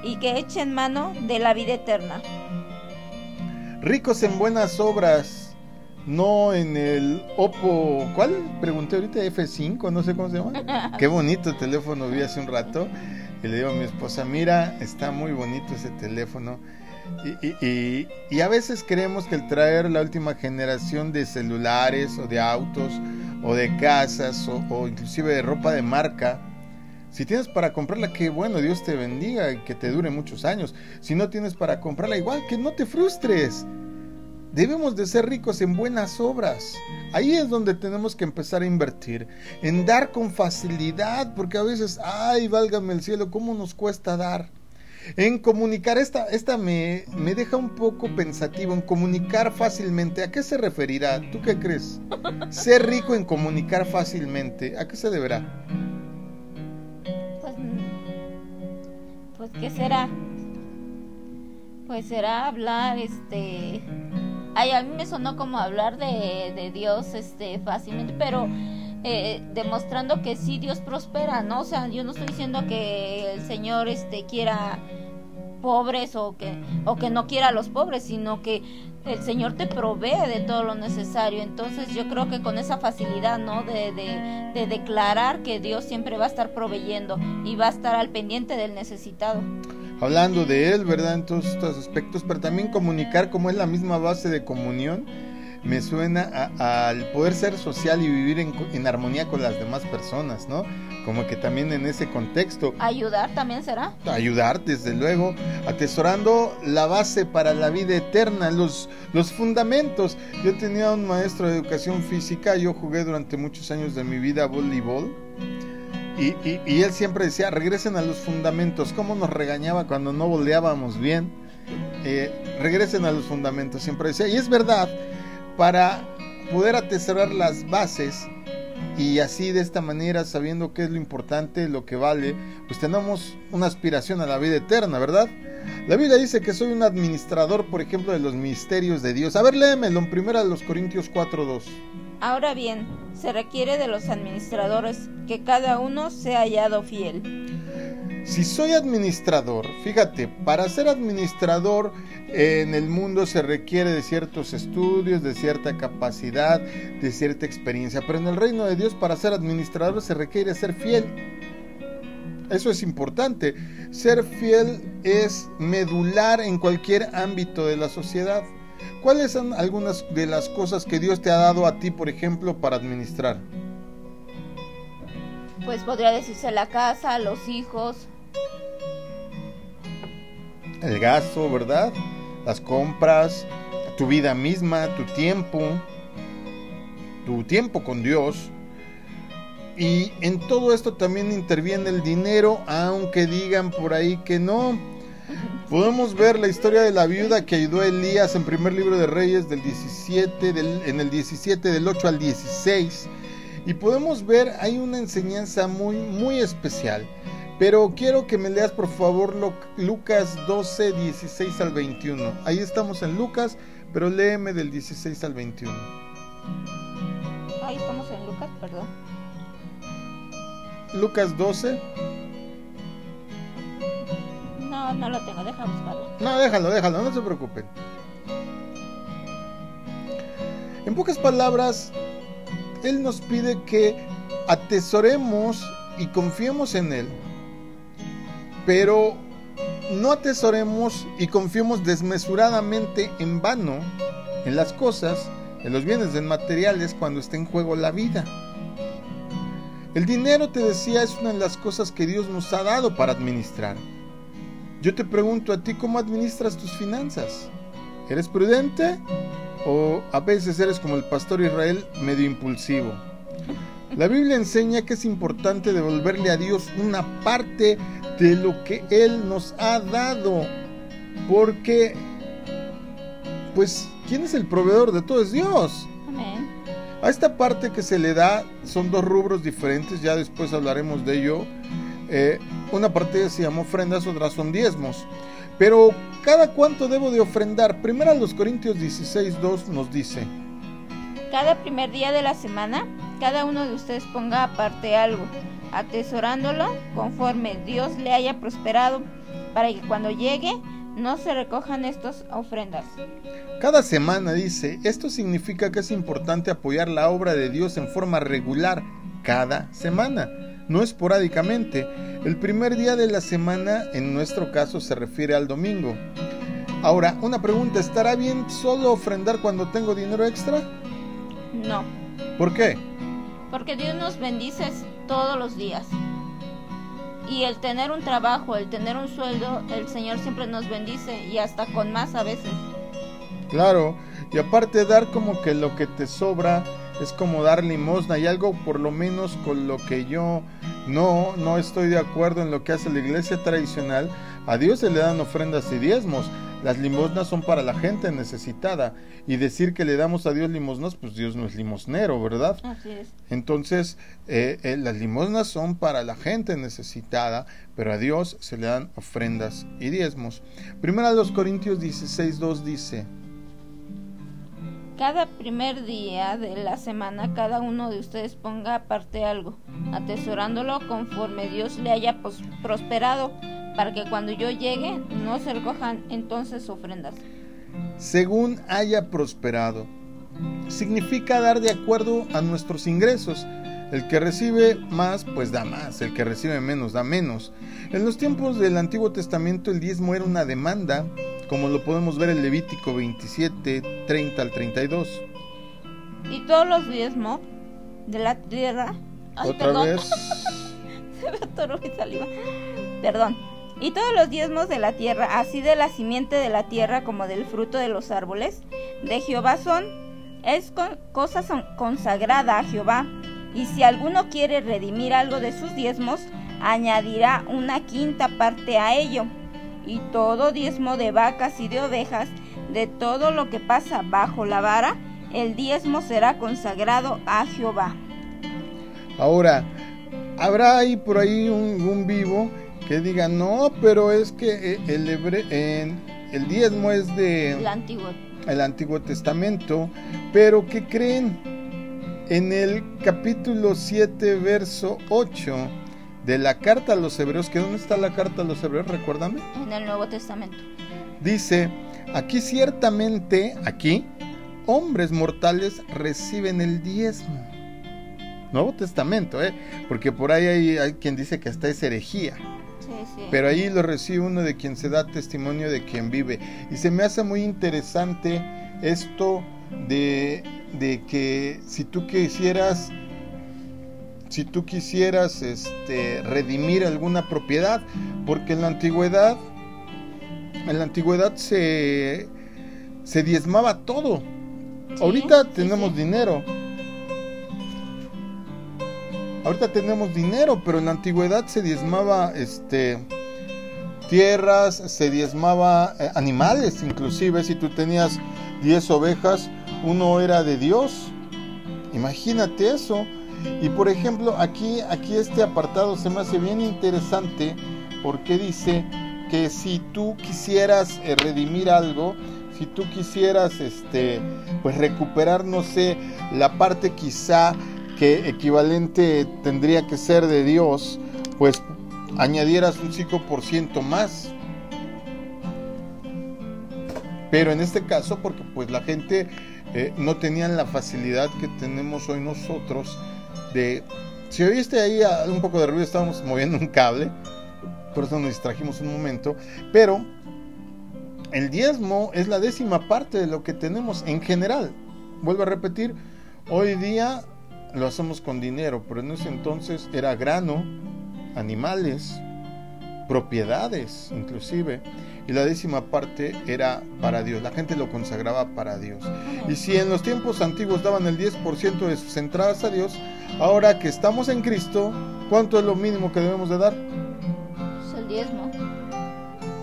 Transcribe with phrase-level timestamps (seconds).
[0.03, 2.21] y que echen mano de la vida eterna.
[3.81, 5.55] Ricos en buenas obras,
[6.05, 8.31] no en el Oppo, ¿cuál?
[8.61, 10.91] Pregunté ahorita, F5, no sé cómo se llama.
[10.97, 12.87] Qué bonito teléfono vi hace un rato.
[13.43, 16.59] Y le digo a mi esposa, mira, está muy bonito ese teléfono.
[17.41, 22.91] Y, a veces creemos que el traer la última generación de celulares o de autos
[23.43, 26.41] o de casas o, o inclusive de ropa de marca,
[27.09, 30.75] si tienes para comprarla, qué bueno, Dios te bendiga y que te dure muchos años.
[30.99, 33.65] Si no tienes para comprarla, igual que no te frustres.
[34.53, 36.75] Debemos de ser ricos en buenas obras.
[37.13, 39.27] Ahí es donde tenemos que empezar a invertir,
[39.61, 44.51] en dar con facilidad, porque a veces, ay, válgame el cielo, ¿cómo nos cuesta dar?
[45.15, 50.23] En comunicar, esta, esta me, me deja un poco pensativo, en comunicar fácilmente.
[50.23, 51.21] ¿A qué se referirá?
[51.31, 51.99] ¿Tú qué crees?
[52.49, 55.65] Ser rico en comunicar fácilmente, ¿a qué se deberá?
[57.41, 57.55] Pues,
[59.37, 60.09] pues ¿qué será?
[61.87, 63.81] Pues será hablar, este,
[64.59, 68.47] Ay, a mí me sonó como hablar de, de Dios este, fácilmente, pero
[69.03, 71.61] eh, demostrando que sí Dios prospera, ¿no?
[71.61, 74.79] O sea, yo no estoy diciendo que el Señor este, quiera
[75.61, 76.53] pobres o que,
[76.85, 78.61] o que no quiera a los pobres, sino que
[79.05, 81.41] el Señor te provee de todo lo necesario.
[81.41, 83.63] Entonces yo creo que con esa facilidad, ¿no?
[83.63, 87.95] De, de, de declarar que Dios siempre va a estar proveyendo y va a estar
[87.95, 89.41] al pendiente del necesitado
[89.99, 91.15] hablando de Él, ¿verdad?
[91.15, 95.05] En todos estos aspectos, pero también comunicar como es la misma base de comunión,
[95.67, 100.63] me suena al poder ser social y vivir en, armonía con las demás personas, ¿no?
[101.05, 102.73] Como que también en ese contexto.
[102.79, 103.93] Ayudar también será.
[104.05, 105.35] Ayudar, desde luego,
[105.67, 110.17] atesorando la base para la vida eterna, los, los fundamentos.
[110.43, 114.45] Yo tenía un maestro de educación física, yo jugué durante muchos años de mi vida
[114.47, 115.13] voleibol
[116.19, 118.91] y, él siempre decía, regresen a los fundamentos.
[118.93, 121.31] ¿Cómo nos regañaba cuando no volteábamos bien?
[122.03, 124.27] Eh, regresen a los fundamentos, siempre decía.
[124.27, 124.89] Y es verdad,
[125.57, 126.07] para
[126.51, 128.27] poder atesorar las bases
[128.97, 132.35] y así de esta manera, sabiendo qué es lo importante, lo que vale,
[132.67, 135.27] pues tenemos una aspiración a la vida eterna, ¿verdad?
[135.87, 139.35] La Biblia dice que soy un administrador, por ejemplo, de los misterios de Dios.
[139.35, 141.63] A ver, léemelo en primera de los Corintios 4.2.
[142.21, 147.46] Ahora bien, se requiere de los administradores que cada uno sea hallado fiel.
[148.27, 151.93] Si soy administrador, fíjate, para ser administrador
[152.27, 158.19] en el mundo se requiere de ciertos estudios, de cierta capacidad, de cierta experiencia, pero
[158.19, 161.05] en el reino de Dios para ser administrador se requiere ser fiel.
[162.51, 163.55] Eso es importante.
[163.91, 168.43] Ser fiel es medular en cualquier ámbito de la sociedad.
[169.01, 172.57] ¿Cuáles son algunas de las cosas que Dios te ha dado a ti, por ejemplo,
[172.57, 173.39] para administrar?
[175.63, 178.09] Pues podría decirse la casa, los hijos.
[180.81, 181.91] El gasto, ¿verdad?
[182.45, 183.45] Las compras,
[183.97, 185.61] tu vida misma, tu tiempo,
[187.25, 188.49] tu tiempo con Dios.
[189.77, 194.79] Y en todo esto también interviene el dinero, aunque digan por ahí que no.
[195.69, 199.05] Podemos ver la historia de la viuda que ayudó a Elías en primer libro de
[199.05, 203.07] Reyes del 17, del, en el 17 del 8 al 16.
[203.65, 207.05] Y podemos ver, hay una enseñanza muy, muy especial.
[207.59, 209.35] Pero quiero que me leas por favor
[209.77, 212.33] Lucas 12, 16 al 21.
[212.45, 213.57] Ahí estamos en Lucas,
[213.93, 215.73] pero léeme del 16 al 21.
[217.63, 218.87] Ahí estamos en Lucas, perdón.
[220.93, 221.81] Lucas 12.
[224.59, 226.09] No, no lo tengo, déjalo buscarlo.
[226.19, 227.65] No, déjalo, déjalo, no se preocupen.
[230.85, 231.91] En pocas palabras,
[232.83, 234.07] Él nos pide que
[234.47, 235.61] atesoremos
[235.97, 237.07] y confiemos en Él,
[238.67, 239.15] pero
[239.93, 243.79] no atesoremos y confiemos desmesuradamente en vano
[244.45, 245.29] en las cosas,
[245.63, 248.25] en los bienes en materiales cuando está en juego la vida.
[249.95, 253.13] El dinero, te decía, es una de las cosas que Dios nos ha dado para
[253.13, 253.77] administrar.
[254.81, 257.49] Yo te pregunto a ti, ¿cómo administras tus finanzas?
[258.09, 258.99] ¿Eres prudente?
[259.65, 262.93] ¿O a veces eres como el pastor Israel, medio impulsivo?
[263.97, 267.79] La Biblia enseña que es importante devolverle a Dios una parte
[268.19, 270.45] de lo que Él nos ha dado.
[271.29, 271.93] Porque,
[273.55, 275.21] pues, ¿quién es el proveedor de todo?
[275.21, 275.87] Es Dios.
[276.07, 276.47] Amén.
[277.01, 281.19] A esta parte que se le da son dos rubros diferentes, ya después hablaremos de
[281.19, 281.45] ello.
[282.09, 282.39] Eh,
[282.71, 285.05] una parte se llama ofrendas, otra son diezmos.
[285.57, 285.89] Pero,
[286.23, 287.81] ¿cada cuánto debo de ofrendar?
[287.81, 290.25] Primero los Corintios 16, 2 nos dice.
[291.31, 292.85] Cada primer día de la semana,
[293.19, 295.25] cada uno de ustedes ponga aparte algo,
[295.71, 299.01] atesorándolo conforme Dios le haya prosperado,
[299.53, 300.51] para que cuando llegue
[300.95, 302.85] no se recojan estas ofrendas.
[303.61, 308.19] Cada semana dice, esto significa que es importante apoyar la obra de Dios en forma
[308.19, 308.83] regular,
[309.23, 310.29] cada semana,
[310.67, 311.87] no esporádicamente.
[312.25, 315.95] El primer día de la semana, en nuestro caso, se refiere al domingo.
[316.81, 320.61] Ahora, una pregunta, ¿estará bien solo ofrendar cuando tengo dinero extra?
[321.53, 321.83] No,
[322.37, 322.77] ¿Por qué?
[323.51, 324.65] porque Dios nos bendice
[325.07, 325.87] todos los días.
[327.29, 331.39] Y el tener un trabajo, el tener un sueldo, el Señor siempre nos bendice y
[331.39, 332.51] hasta con más a veces.
[333.49, 333.95] Claro,
[334.31, 336.63] y aparte dar como que lo que te sobra
[337.01, 340.41] es como dar limosna y algo por lo menos con lo que yo
[340.87, 344.09] no, no estoy de acuerdo en lo que hace la iglesia tradicional.
[344.47, 346.29] A Dios se le dan ofrendas y diezmos.
[346.63, 348.93] Las limosnas son para la gente necesitada.
[349.27, 352.57] Y decir que le damos a Dios limosnas, pues Dios no es limosnero, ¿verdad?
[352.63, 353.09] Así es.
[353.29, 353.97] Entonces,
[354.27, 357.45] eh, eh, las limosnas son para la gente necesitada,
[357.75, 360.41] pero a Dios se le dan ofrendas y diezmos.
[360.81, 363.05] Primera de los Corintios 16, 2 dice,
[364.97, 369.55] Cada primer día de la semana cada uno de ustedes ponga aparte algo,
[369.93, 372.17] atesorándolo conforme Dios le haya
[372.63, 373.31] prosperado,
[373.75, 377.13] para que cuando yo llegue no se recojan entonces ofrendas.
[377.97, 379.85] según haya prosperado.
[380.67, 383.45] Significa dar de acuerdo a nuestros ingresos.
[383.91, 386.01] El que recibe más, pues da más.
[386.01, 387.53] El que recibe menos, da menos.
[387.91, 391.05] En los tiempos del Antiguo Testamento el diezmo era una demanda,
[391.49, 395.07] como lo podemos ver en Levítico 27, 30 al 32.
[396.29, 397.39] Y todos los diezmos
[398.07, 398.93] de la tierra...
[399.35, 399.85] Ay, Otra perdón.
[399.87, 400.01] vez.
[401.21, 402.25] Se me atoró mi saliva.
[403.01, 403.37] Perdón.
[403.79, 407.27] Y todos los diezmos de la tierra, así de la simiente de la tierra como
[407.27, 408.63] del fruto de los árboles,
[409.03, 409.85] de Jehová son,
[410.43, 413.05] es con- cosa son- consagrada a Jehová.
[413.53, 416.21] Y si alguno quiere redimir algo de sus diezmos,
[416.61, 419.25] añadirá una quinta parte a ello.
[419.87, 422.27] Y todo diezmo de vacas y de ovejas,
[422.73, 424.95] de todo lo que pasa bajo la vara,
[425.33, 427.95] el diezmo será consagrado a Jehová.
[429.17, 429.63] Ahora,
[430.37, 432.51] habrá ahí por ahí un, un vivo
[432.87, 435.45] que diga, no, pero es que eh, el, hebre-
[436.31, 437.51] el diezmo es de...
[437.53, 438.09] El antiguo.
[438.47, 439.89] el Antiguo Testamento,
[440.31, 441.37] pero ¿qué creen?
[442.29, 445.55] En el capítulo 7, verso 8
[446.27, 448.85] de la carta a los hebreos, que ¿dónde está la carta a los hebreos?
[448.85, 449.39] Recuérdame.
[449.63, 450.57] En el Nuevo Testamento.
[451.21, 451.71] Dice,
[452.13, 454.05] aquí ciertamente, aquí,
[454.65, 457.47] hombres mortales reciben el diezmo.
[458.51, 459.53] Nuevo Testamento, ¿eh?
[459.87, 462.35] Porque por ahí hay, hay quien dice que hasta es herejía.
[462.81, 463.21] Sí, sí.
[463.31, 466.39] Pero ahí lo recibe uno de quien se da testimonio de quien vive.
[466.69, 468.43] Y se me hace muy interesante
[468.81, 469.45] esto
[469.87, 470.43] de,
[470.77, 472.91] de que si tú quisieras,
[474.29, 477.81] si tú quisieras este, redimir alguna propiedad,
[478.25, 479.37] porque en la antigüedad,
[480.53, 482.27] en la antigüedad se,
[483.03, 484.21] se diezmaba todo.
[484.95, 485.97] Sí, Ahorita sí, tenemos sí.
[485.97, 486.43] dinero.
[489.45, 492.99] Ahorita tenemos dinero, pero en la antigüedad se diezmaba este
[494.09, 498.19] tierras, se diezmaba eh, animales, inclusive si tú tenías
[498.63, 499.49] 10 ovejas,
[499.83, 501.07] uno era de Dios.
[501.93, 503.05] Imagínate eso.
[503.61, 507.55] Y por ejemplo, aquí aquí este apartado se me hace bien interesante
[508.03, 508.85] porque dice
[509.29, 512.15] que si tú quisieras eh, redimir algo,
[512.57, 514.21] si tú quisieras este
[514.63, 515.97] pues recuperar no sé,
[516.33, 517.53] la parte quizá
[517.97, 520.99] que equivalente tendría que ser de Dios,
[521.37, 521.61] pues
[522.17, 524.31] añadieras un 5% más.
[527.31, 529.27] Pero en este caso, porque pues la gente
[529.73, 532.97] eh, no tenían la facilidad que tenemos hoy nosotros
[533.53, 533.83] de...
[534.29, 537.09] Si oíste ahí un poco de ruido, estábamos moviendo un cable,
[537.95, 539.35] por eso nos distrajimos un momento,
[539.71, 540.05] pero
[541.31, 544.71] el diezmo es la décima parte de lo que tenemos en general.
[545.21, 545.95] Vuelvo a repetir,
[546.49, 547.23] hoy día
[547.73, 550.63] lo hacemos con dinero, pero en ese entonces era grano,
[551.35, 552.19] animales,
[553.07, 554.81] propiedades inclusive,
[555.27, 559.03] y la décima parte era para Dios, la gente lo consagraba para Dios.
[559.47, 562.93] Y si en los tiempos antiguos daban el 10% de sus entradas a Dios,
[563.39, 564.93] ahora que estamos en Cristo,
[565.29, 566.73] ¿cuánto es lo mínimo que debemos de dar?
[566.73, 568.51] Pues el diezmo.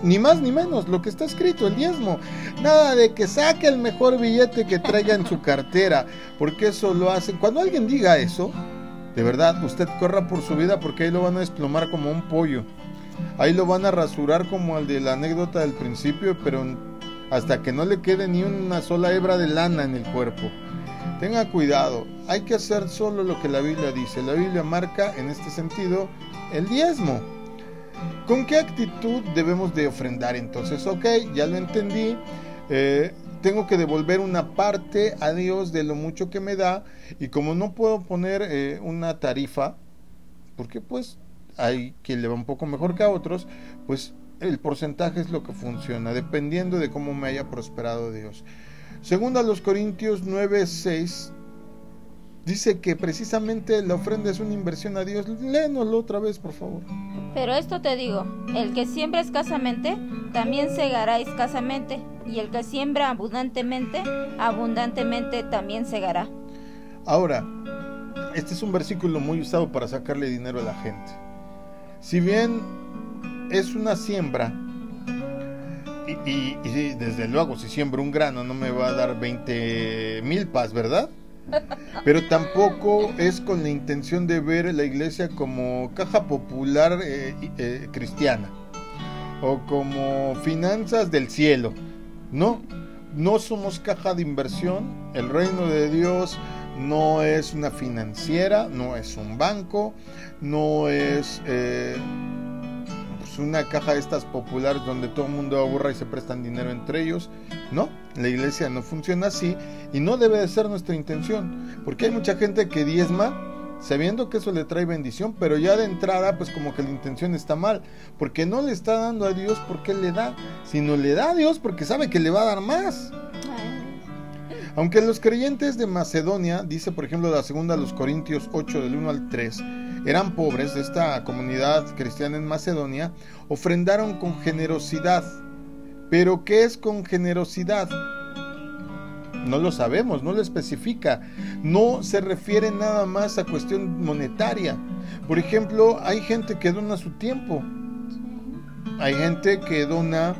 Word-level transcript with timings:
Ni 0.03 0.19
más 0.19 0.39
ni 0.39 0.51
menos, 0.51 0.87
lo 0.87 1.01
que 1.01 1.09
está 1.09 1.25
escrito, 1.25 1.65
el 1.65 1.75
diezmo. 1.75 2.19
Nada 2.61 2.93
de 2.95 3.15
que 3.15 3.25
saque 3.25 3.67
el 3.67 3.79
mejor 3.79 4.19
billete 4.19 4.67
que 4.67 4.77
traiga 4.77 5.15
en 5.15 5.25
su 5.25 5.41
cartera, 5.41 6.05
porque 6.37 6.67
eso 6.67 6.93
lo 6.93 7.09
hacen. 7.09 7.37
Cuando 7.37 7.61
alguien 7.61 7.87
diga 7.87 8.19
eso, 8.19 8.51
de 9.15 9.23
verdad, 9.23 9.63
usted 9.63 9.87
corra 9.99 10.27
por 10.27 10.41
su 10.41 10.55
vida 10.55 10.79
porque 10.79 11.05
ahí 11.05 11.11
lo 11.11 11.23
van 11.23 11.37
a 11.37 11.39
desplomar 11.39 11.89
como 11.89 12.11
un 12.11 12.21
pollo. 12.23 12.63
Ahí 13.37 13.53
lo 13.53 13.65
van 13.65 13.85
a 13.85 13.91
rasurar 13.91 14.47
como 14.49 14.77
el 14.77 14.87
de 14.87 14.99
la 14.99 15.13
anécdota 15.13 15.59
del 15.59 15.73
principio, 15.73 16.37
pero 16.43 16.65
hasta 17.31 17.61
que 17.61 17.71
no 17.71 17.85
le 17.85 18.01
quede 18.01 18.27
ni 18.27 18.43
una 18.43 18.81
sola 18.81 19.13
hebra 19.13 19.37
de 19.37 19.47
lana 19.47 19.83
en 19.83 19.95
el 19.95 20.03
cuerpo. 20.03 20.43
Tenga 21.19 21.49
cuidado, 21.49 22.05
hay 22.27 22.41
que 22.41 22.55
hacer 22.55 22.89
solo 22.89 23.23
lo 23.23 23.41
que 23.41 23.49
la 23.49 23.61
Biblia 23.61 23.91
dice. 23.91 24.21
La 24.21 24.33
Biblia 24.33 24.63
marca 24.63 25.13
en 25.15 25.29
este 25.29 25.49
sentido 25.49 26.07
el 26.53 26.67
diezmo. 26.67 27.21
¿Con 28.27 28.45
qué 28.45 28.57
actitud 28.57 29.23
debemos 29.33 29.73
de 29.73 29.87
ofrendar 29.87 30.35
entonces? 30.35 30.85
Ok, 30.87 31.05
ya 31.33 31.47
lo 31.47 31.57
entendí. 31.57 32.17
Eh, 32.69 33.13
tengo 33.41 33.67
que 33.67 33.77
devolver 33.77 34.19
una 34.19 34.55
parte 34.55 35.15
a 35.19 35.31
Dios 35.31 35.71
de 35.71 35.83
lo 35.83 35.95
mucho 35.95 36.29
que 36.29 36.39
me 36.39 36.55
da 36.55 36.83
y 37.19 37.27
como 37.27 37.53
no 37.53 37.73
puedo 37.73 38.01
poner 38.01 38.41
eh, 38.41 38.79
una 38.81 39.19
tarifa, 39.19 39.75
porque 40.57 40.81
pues 40.81 41.17
hay 41.57 41.93
quien 42.01 42.21
le 42.21 42.27
va 42.27 42.33
un 42.33 42.45
poco 42.45 42.65
mejor 42.65 42.95
que 42.95 43.03
a 43.03 43.09
otros, 43.09 43.47
pues 43.87 44.13
el 44.39 44.59
porcentaje 44.59 45.21
es 45.21 45.29
lo 45.29 45.43
que 45.43 45.53
funciona, 45.53 46.13
dependiendo 46.13 46.77
de 46.77 46.89
cómo 46.89 47.13
me 47.13 47.27
haya 47.27 47.49
prosperado 47.49 48.11
Dios. 48.11 48.43
Segundo 49.01 49.39
a 49.39 49.43
los 49.43 49.61
Corintios 49.61 50.23
9, 50.23 50.65
6, 50.65 51.33
dice 52.45 52.79
que 52.79 52.95
precisamente 52.95 53.81
la 53.81 53.95
ofrenda 53.95 54.31
es 54.31 54.39
una 54.39 54.53
inversión 54.53 54.97
a 54.97 55.05
Dios. 55.05 55.27
Léenoslo 55.27 55.97
otra 55.97 56.19
vez, 56.19 56.39
por 56.39 56.53
favor. 56.53 56.81
Pero 57.33 57.53
esto 57.53 57.81
te 57.81 57.95
digo, 57.95 58.25
el 58.55 58.73
que 58.73 58.85
siembra 58.85 59.21
escasamente, 59.21 59.97
también 60.33 60.75
segará 60.75 61.19
escasamente, 61.19 61.99
y 62.25 62.39
el 62.39 62.49
que 62.49 62.63
siembra 62.63 63.09
abundantemente, 63.09 64.01
abundantemente 64.39 65.43
también 65.43 65.85
segará. 65.85 66.27
Ahora, 67.05 67.45
este 68.33 68.53
es 68.53 68.63
un 68.63 68.71
versículo 68.71 69.19
muy 69.19 69.41
usado 69.41 69.71
para 69.71 69.87
sacarle 69.87 70.29
dinero 70.29 70.59
a 70.59 70.63
la 70.63 70.73
gente. 70.75 71.24
Si 72.05 72.19
bien 72.19 72.61
es 73.49 73.73
una 73.73 73.95
siembra, 73.95 74.53
y, 76.23 76.53
desde 76.99 77.27
luego 77.27 77.57
si 77.57 77.67
siembro 77.67 78.03
un 78.03 78.11
grano 78.11 78.43
no 78.43 78.53
me 78.53 78.69
va 78.69 78.89
a 78.89 78.93
dar 78.93 79.19
20 79.19 80.21
mil 80.23 80.45
pas, 80.45 80.71
¿verdad? 80.71 81.09
Pero 82.03 82.27
tampoco 82.27 83.11
es 83.17 83.41
con 83.41 83.63
la 83.63 83.69
intención 83.69 84.27
de 84.27 84.39
ver 84.39 84.71
la 84.75 84.83
iglesia 84.83 85.29
como 85.29 85.91
caja 85.95 86.27
popular 86.27 86.99
eh, 87.03 87.33
eh, 87.57 87.87
cristiana 87.91 88.51
o 89.41 89.65
como 89.65 90.35
finanzas 90.43 91.09
del 91.09 91.27
cielo. 91.31 91.73
No, 92.31 92.61
no 93.15 93.39
somos 93.39 93.79
caja 93.79 94.13
de 94.13 94.21
inversión. 94.21 95.11
El 95.15 95.27
reino 95.29 95.65
de 95.65 95.89
Dios 95.89 96.37
no 96.77 97.23
es 97.23 97.53
una 97.53 97.71
financiera, 97.71 98.67
no 98.67 98.95
es 98.95 99.17
un 99.17 99.37
banco, 99.37 99.93
no 100.41 100.89
es 100.89 101.41
eh, 101.45 101.95
pues 103.19 103.39
una 103.39 103.67
caja 103.67 103.93
de 103.93 103.99
estas 103.99 104.25
populares 104.25 104.83
donde 104.85 105.07
todo 105.07 105.25
el 105.25 105.31
mundo 105.31 105.59
aburra 105.59 105.91
y 105.91 105.95
se 105.95 106.05
prestan 106.05 106.43
dinero 106.43 106.71
entre 106.71 107.01
ellos. 107.01 107.29
No, 107.71 107.89
la 108.15 108.27
iglesia 108.27 108.69
no 108.69 108.81
funciona 108.81 109.27
así 109.27 109.55
y 109.93 109.99
no 109.99 110.17
debe 110.17 110.39
de 110.39 110.47
ser 110.47 110.69
nuestra 110.69 110.95
intención, 110.95 111.81
porque 111.85 112.05
hay 112.05 112.11
mucha 112.11 112.35
gente 112.35 112.67
que 112.67 112.85
diezma 112.85 113.51
sabiendo 113.79 114.29
que 114.29 114.37
eso 114.37 114.51
le 114.51 114.65
trae 114.65 114.85
bendición, 114.85 115.35
pero 115.39 115.57
ya 115.57 115.75
de 115.75 115.85
entrada 115.85 116.37
pues 116.37 116.49
como 116.49 116.73
que 116.73 116.83
la 116.83 116.89
intención 116.89 117.35
está 117.35 117.55
mal, 117.55 117.81
porque 118.17 118.45
no 118.45 118.61
le 118.61 118.71
está 118.71 118.99
dando 118.99 119.25
a 119.25 119.33
Dios 119.33 119.61
porque 119.67 119.93
le 119.93 120.11
da, 120.11 120.35
sino 120.63 120.97
le 120.97 121.13
da 121.13 121.31
a 121.31 121.35
Dios 121.35 121.59
porque 121.59 121.85
sabe 121.85 122.09
que 122.09 122.19
le 122.19 122.29
va 122.29 122.41
a 122.41 122.45
dar 122.45 122.61
más. 122.61 123.11
Aunque 124.75 124.99
los 125.01 125.21
creyentes 125.21 125.77
de 125.77 125.87
Macedonia, 125.87 126.63
dice 126.63 126.91
por 126.91 127.05
ejemplo 127.05 127.31
la 127.31 127.43
segunda 127.43 127.77
los 127.77 127.93
Corintios 127.93 128.49
8 128.51 128.81
del 128.81 128.95
1 128.95 129.09
al 129.09 129.29
3, 129.29 129.63
eran 130.05 130.35
pobres 130.35 130.75
de 130.75 130.81
esta 130.81 131.23
comunidad 131.23 131.95
cristiana 131.95 132.35
en 132.37 132.45
Macedonia, 132.45 133.13
ofrendaron 133.47 134.19
con 134.19 134.37
generosidad. 134.41 135.23
Pero 136.09 136.43
¿qué 136.43 136.63
es 136.63 136.77
con 136.77 137.05
generosidad? 137.05 137.89
No 139.47 139.59
lo 139.59 139.71
sabemos, 139.71 140.23
no 140.23 140.33
lo 140.33 140.41
especifica. 140.41 141.21
No 141.63 142.03
se 142.03 142.19
refiere 142.19 142.69
nada 142.71 143.05
más 143.05 143.37
a 143.37 143.45
cuestión 143.45 144.03
monetaria. 144.03 144.77
Por 145.27 145.39
ejemplo, 145.39 145.99
hay 146.01 146.19
gente 146.21 146.59
que 146.59 146.71
dona 146.71 146.97
su 146.97 147.11
tiempo. 147.11 147.63
Hay 148.99 149.13
gente 149.13 149.59
que 149.59 149.85
dona 149.85 150.35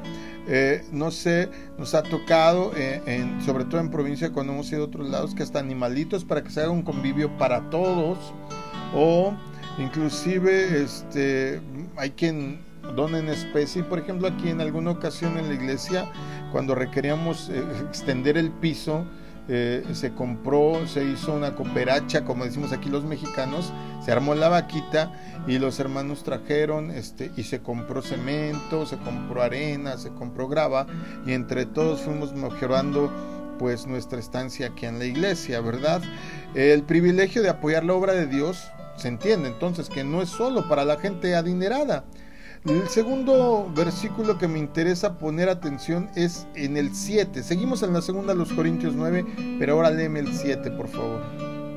eh, 0.47 0.85
no 0.91 1.11
sé, 1.11 1.49
nos 1.77 1.95
ha 1.95 2.03
tocado, 2.03 2.71
eh, 2.75 3.25
sobre 3.43 3.65
todo 3.65 3.81
en 3.81 3.89
provincia 3.89 4.31
cuando 4.31 4.53
hemos 4.53 4.71
ido 4.71 4.83
a 4.83 4.85
otros 4.85 5.09
lados, 5.09 5.33
que 5.33 5.43
hasta 5.43 5.59
animalitos 5.59 6.23
para 6.23 6.43
que 6.43 6.51
se 6.51 6.61
haga 6.61 6.69
un 6.69 6.83
convivio 6.83 7.35
para 7.37 7.69
todos, 7.69 8.17
o 8.93 9.33
inclusive 9.77 10.83
este, 10.83 11.61
hay 11.97 12.11
quien 12.11 12.59
dona 12.95 13.19
en 13.19 13.29
especie, 13.29 13.83
por 13.83 13.99
ejemplo 13.99 14.27
aquí 14.27 14.49
en 14.49 14.61
alguna 14.61 14.91
ocasión 14.91 15.37
en 15.37 15.47
la 15.47 15.55
iglesia, 15.55 16.11
cuando 16.51 16.75
requeríamos 16.75 17.49
eh, 17.49 17.63
extender 17.89 18.37
el 18.37 18.51
piso, 18.51 19.05
eh, 19.47 19.85
se 19.93 20.13
compró, 20.13 20.87
se 20.87 21.03
hizo 21.03 21.33
una 21.33 21.55
cooperacha, 21.55 22.25
como 22.25 22.45
decimos 22.45 22.71
aquí 22.71 22.89
los 22.89 23.03
mexicanos, 23.03 23.71
se 24.03 24.11
armó 24.11 24.33
la 24.33 24.49
vaquita 24.49 25.11
y 25.47 25.59
los 25.59 25.79
hermanos 25.79 26.23
trajeron 26.23 26.89
este 26.89 27.31
y 27.37 27.43
se 27.43 27.61
compró 27.61 28.01
cemento, 28.01 28.85
se 28.85 28.97
compró 28.97 29.43
arena, 29.43 29.97
se 29.97 30.09
compró 30.09 30.47
grava 30.47 30.87
y 31.25 31.33
entre 31.33 31.65
todos 31.65 32.01
fuimos 32.01 32.33
mejorando 32.33 33.11
pues 33.59 33.85
nuestra 33.87 34.19
estancia 34.19 34.67
aquí 34.67 34.85
en 34.85 34.99
la 34.99 35.05
iglesia, 35.05 35.61
¿verdad? 35.61 36.01
El 36.55 36.83
privilegio 36.83 37.41
de 37.41 37.49
apoyar 37.49 37.85
la 37.85 37.93
obra 37.93 38.13
de 38.13 38.25
Dios 38.25 38.67
se 38.97 39.09
entiende 39.09 39.49
entonces 39.49 39.89
que 39.89 40.03
no 40.03 40.21
es 40.21 40.29
solo 40.29 40.67
para 40.67 40.85
la 40.85 40.97
gente 40.97 41.35
adinerada, 41.35 42.05
el 42.65 42.87
segundo 42.89 43.71
versículo 43.75 44.37
que 44.37 44.47
me 44.47 44.57
interesa 44.57 45.17
poner 45.17 45.49
atención 45.49 46.09
es 46.15 46.47
en 46.55 46.77
el 46.77 46.95
7. 46.95 47.43
Seguimos 47.43 47.83
en 47.83 47.93
la 47.93 48.01
segunda 48.01 48.33
de 48.33 48.39
los 48.39 48.51
Corintios 48.53 48.95
9, 48.95 49.25
pero 49.59 49.73
ahora 49.73 49.91
léeme 49.91 50.19
el 50.19 50.33
7, 50.33 50.71
por 50.71 50.87
favor. 50.87 51.21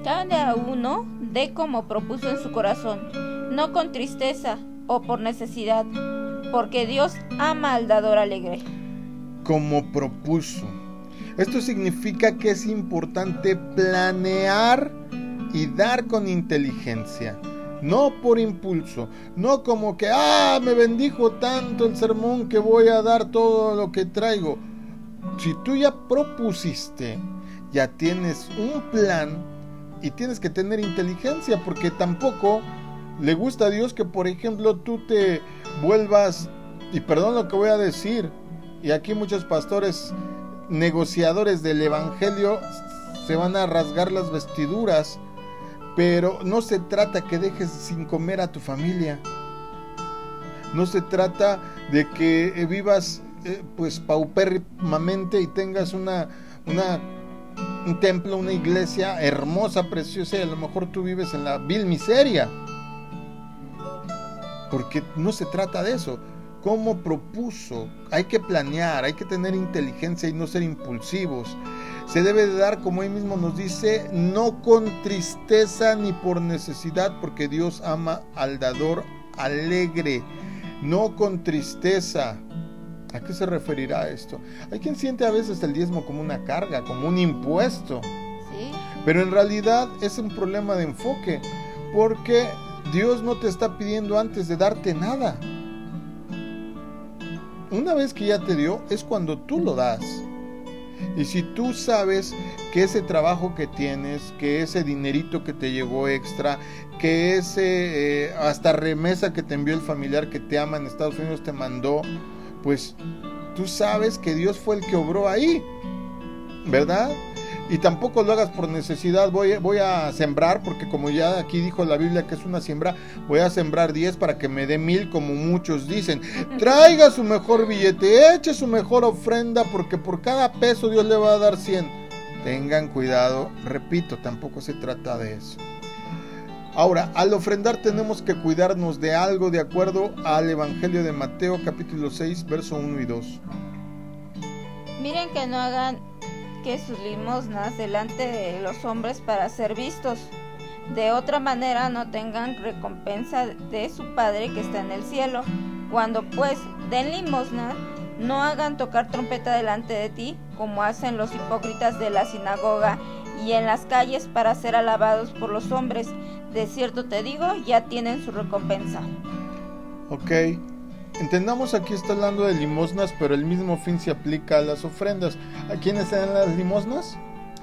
Cada 0.02 0.54
uno 0.54 1.06
dé 1.32 1.52
como 1.52 1.86
propuso 1.86 2.30
en 2.30 2.38
su 2.38 2.52
corazón, 2.52 3.00
no 3.54 3.72
con 3.72 3.92
tristeza 3.92 4.58
o 4.86 5.02
por 5.02 5.20
necesidad, 5.20 5.84
porque 6.50 6.86
Dios 6.86 7.12
ama 7.38 7.74
al 7.74 7.86
dador 7.86 8.16
alegre. 8.16 8.60
Como 9.44 9.92
propuso. 9.92 10.66
Esto 11.36 11.60
significa 11.60 12.38
que 12.38 12.50
es 12.50 12.66
importante 12.66 13.56
planear 13.56 14.90
y 15.52 15.66
dar 15.66 16.06
con 16.06 16.28
inteligencia 16.28 17.38
no 17.82 18.20
por 18.22 18.38
impulso, 18.38 19.08
no 19.36 19.62
como 19.62 19.96
que, 19.96 20.08
ah, 20.12 20.58
me 20.62 20.74
bendijo 20.74 21.32
tanto 21.32 21.86
el 21.86 21.96
sermón 21.96 22.48
que 22.48 22.58
voy 22.58 22.88
a 22.88 23.02
dar 23.02 23.30
todo 23.30 23.74
lo 23.74 23.92
que 23.92 24.04
traigo. 24.04 24.58
Si 25.38 25.54
tú 25.64 25.76
ya 25.76 25.94
propusiste, 26.08 27.18
ya 27.72 27.88
tienes 27.88 28.48
un 28.58 28.80
plan 28.90 29.44
y 30.02 30.10
tienes 30.10 30.40
que 30.40 30.50
tener 30.50 30.80
inteligencia 30.80 31.62
porque 31.64 31.90
tampoco 31.90 32.60
le 33.20 33.34
gusta 33.34 33.66
a 33.66 33.70
Dios 33.70 33.94
que, 33.94 34.04
por 34.04 34.26
ejemplo, 34.26 34.76
tú 34.76 35.04
te 35.06 35.42
vuelvas, 35.82 36.48
y 36.92 37.00
perdón 37.00 37.34
lo 37.34 37.48
que 37.48 37.56
voy 37.56 37.68
a 37.68 37.76
decir, 37.76 38.30
y 38.82 38.92
aquí 38.92 39.14
muchos 39.14 39.44
pastores 39.44 40.14
negociadores 40.68 41.62
del 41.62 41.82
Evangelio 41.82 42.60
se 43.26 43.36
van 43.36 43.56
a 43.56 43.66
rasgar 43.66 44.12
las 44.12 44.30
vestiduras 44.30 45.18
pero 45.98 46.38
no 46.44 46.62
se 46.62 46.78
trata 46.78 47.22
que 47.22 47.40
dejes 47.40 47.70
sin 47.70 48.04
comer 48.04 48.40
a 48.40 48.52
tu 48.52 48.60
familia. 48.60 49.18
No 50.72 50.86
se 50.86 51.02
trata 51.02 51.58
de 51.90 52.08
que 52.10 52.52
eh, 52.54 52.66
vivas 52.66 53.20
eh, 53.44 53.64
pues 53.76 53.98
paupérrimamente 53.98 55.40
y 55.40 55.48
tengas 55.48 55.94
una, 55.94 56.28
un 57.84 57.98
templo, 57.98 58.36
una 58.36 58.52
iglesia 58.52 59.20
hermosa, 59.20 59.90
preciosa 59.90 60.38
y 60.38 60.42
a 60.42 60.46
lo 60.46 60.54
mejor 60.54 60.86
tú 60.86 61.02
vives 61.02 61.34
en 61.34 61.42
la 61.42 61.58
vil 61.58 61.84
miseria. 61.84 62.48
Porque 64.70 65.02
no 65.16 65.32
se 65.32 65.46
trata 65.46 65.82
de 65.82 65.94
eso. 65.94 66.20
Como 66.62 66.98
propuso, 66.98 67.88
hay 68.10 68.24
que 68.24 68.40
planear, 68.40 69.04
hay 69.04 69.12
que 69.12 69.24
tener 69.24 69.54
inteligencia 69.54 70.28
y 70.28 70.32
no 70.32 70.46
ser 70.46 70.62
impulsivos 70.62 71.56
se 72.08 72.22
debe 72.22 72.46
de 72.46 72.54
dar, 72.54 72.80
como 72.80 73.02
él 73.02 73.10
mismo 73.10 73.36
nos 73.36 73.54
dice, 73.56 74.08
no 74.12 74.62
con 74.62 75.02
tristeza 75.02 75.94
ni 75.94 76.14
por 76.14 76.40
necesidad, 76.40 77.20
porque 77.20 77.48
Dios 77.48 77.82
ama 77.84 78.22
al 78.34 78.58
dador 78.58 79.04
alegre. 79.36 80.22
no 80.82 81.16
con 81.16 81.44
tristeza. 81.44 82.38
¿A 83.12 83.20
qué 83.20 83.32
se 83.32 83.44
referirá 83.46 84.08
esto? 84.08 84.40
Hay 84.70 84.78
quien 84.80 84.96
siente 84.96 85.26
a 85.26 85.30
veces 85.30 85.62
el 85.62 85.72
diezmo 85.72 86.06
como 86.06 86.20
una 86.20 86.44
carga, 86.44 86.82
como 86.84 87.08
un 87.08 87.18
impuesto. 87.18 88.00
Sí. 88.02 88.70
Pero 89.04 89.22
en 89.22 89.30
realidad 89.30 89.88
es 90.00 90.18
un 90.18 90.28
problema 90.30 90.76
de 90.76 90.84
enfoque, 90.84 91.40
porque 91.92 92.46
Dios 92.92 93.22
no 93.22 93.36
te 93.36 93.48
está 93.48 93.76
pidiendo 93.76 94.18
antes 94.18 94.48
de 94.48 94.56
darte 94.56 94.94
nada. 94.94 95.38
Una 97.70 97.94
vez 97.94 98.14
que 98.14 98.26
ya 98.26 98.38
te 98.38 98.56
dio, 98.56 98.82
es 98.88 99.04
cuando 99.04 99.38
tú 99.38 99.60
lo 99.60 99.74
das. 99.74 100.00
Y 101.16 101.24
si 101.24 101.42
tú 101.42 101.74
sabes 101.74 102.34
que 102.72 102.84
ese 102.84 103.02
trabajo 103.02 103.54
que 103.54 103.66
tienes, 103.66 104.32
que 104.38 104.62
ese 104.62 104.84
dinerito 104.84 105.44
que 105.44 105.52
te 105.52 105.70
llegó 105.70 106.08
extra, 106.08 106.58
que 106.98 107.36
ese 107.36 108.26
eh, 108.26 108.34
hasta 108.34 108.72
remesa 108.72 109.32
que 109.32 109.42
te 109.42 109.54
envió 109.54 109.74
el 109.74 109.80
familiar 109.80 110.30
que 110.30 110.40
te 110.40 110.58
ama 110.58 110.76
en 110.76 110.86
Estados 110.86 111.18
Unidos 111.18 111.42
te 111.42 111.52
mandó, 111.52 112.02
pues 112.62 112.96
tú 113.54 113.66
sabes 113.66 114.18
que 114.18 114.34
Dios 114.34 114.58
fue 114.58 114.76
el 114.76 114.86
que 114.86 114.96
obró 114.96 115.28
ahí, 115.28 115.62
¿verdad? 116.66 117.10
Y 117.70 117.78
tampoco 117.78 118.22
lo 118.22 118.32
hagas 118.32 118.48
por 118.48 118.68
necesidad, 118.68 119.30
voy, 119.30 119.56
voy 119.58 119.78
a 119.78 120.10
sembrar, 120.12 120.62
porque 120.62 120.88
como 120.88 121.10
ya 121.10 121.38
aquí 121.38 121.60
dijo 121.60 121.84
la 121.84 121.98
Biblia 121.98 122.26
que 122.26 122.34
es 122.34 122.44
una 122.44 122.62
siembra, 122.62 122.96
voy 123.26 123.40
a 123.40 123.50
sembrar 123.50 123.92
10 123.92 124.16
para 124.16 124.38
que 124.38 124.48
me 124.48 124.66
dé 124.66 124.78
mil, 124.78 125.10
como 125.10 125.34
muchos 125.34 125.86
dicen. 125.86 126.22
Traiga 126.58 127.10
su 127.10 127.22
mejor 127.24 127.66
billete, 127.66 128.34
eche 128.34 128.54
su 128.54 128.66
mejor 128.66 129.04
ofrenda, 129.04 129.64
porque 129.64 129.98
por 129.98 130.22
cada 130.22 130.52
peso 130.52 130.88
Dios 130.88 131.04
le 131.04 131.16
va 131.16 131.32
a 131.32 131.38
dar 131.38 131.58
100. 131.58 132.08
Tengan 132.42 132.88
cuidado, 132.88 133.50
repito, 133.64 134.16
tampoco 134.18 134.62
se 134.62 134.72
trata 134.72 135.18
de 135.18 135.34
eso. 135.34 135.58
Ahora, 136.74 137.10
al 137.14 137.34
ofrendar 137.34 137.82
tenemos 137.82 138.22
que 138.22 138.40
cuidarnos 138.40 139.00
de 139.00 139.14
algo 139.14 139.50
de 139.50 139.58
acuerdo 139.58 140.14
al 140.24 140.48
Evangelio 140.48 141.02
de 141.02 141.12
Mateo 141.12 141.58
capítulo 141.64 142.08
6, 142.08 142.46
verso 142.46 142.76
1 142.76 143.00
y 143.00 143.04
2. 143.04 143.40
Miren 145.02 145.28
que 145.34 145.46
no 145.46 145.56
hagan 145.58 145.98
que 146.62 146.78
sus 146.78 146.98
limosnas 147.00 147.76
delante 147.76 148.26
de 148.26 148.60
los 148.62 148.84
hombres 148.84 149.20
para 149.20 149.48
ser 149.48 149.74
vistos. 149.74 150.18
De 150.94 151.12
otra 151.12 151.38
manera 151.38 151.88
no 151.88 152.10
tengan 152.10 152.62
recompensa 152.62 153.46
de 153.46 153.90
su 153.90 154.14
Padre 154.14 154.52
que 154.52 154.60
está 154.60 154.80
en 154.80 154.90
el 154.90 155.02
cielo. 155.02 155.42
Cuando 155.90 156.22
pues 156.22 156.58
den 156.90 157.12
limosna, 157.12 157.74
no 158.18 158.42
hagan 158.42 158.76
tocar 158.76 159.08
trompeta 159.08 159.54
delante 159.54 159.94
de 159.94 160.08
ti, 160.08 160.36
como 160.56 160.82
hacen 160.82 161.16
los 161.16 161.34
hipócritas 161.34 161.98
de 161.98 162.10
la 162.10 162.24
sinagoga 162.24 162.98
y 163.44 163.52
en 163.52 163.66
las 163.66 163.86
calles 163.86 164.28
para 164.32 164.54
ser 164.54 164.74
alabados 164.74 165.30
por 165.30 165.50
los 165.50 165.70
hombres. 165.70 166.08
De 166.52 166.66
cierto 166.66 167.04
te 167.04 167.22
digo, 167.22 167.46
ya 167.66 167.84
tienen 167.84 168.24
su 168.24 168.32
recompensa. 168.32 169.00
Entendamos 171.20 171.74
aquí 171.74 171.94
está 171.94 172.12
hablando 172.12 172.44
de 172.44 172.54
limosnas, 172.54 173.12
pero 173.18 173.34
el 173.34 173.44
mismo 173.44 173.76
fin 173.76 173.98
se 173.98 174.10
aplica 174.10 174.58
a 174.58 174.62
las 174.62 174.84
ofrendas. 174.84 175.36
¿A 175.72 175.74
quiénes 175.80 176.08
se 176.08 176.16
dan 176.16 176.32
las 176.34 176.48
limosnas? 176.56 177.16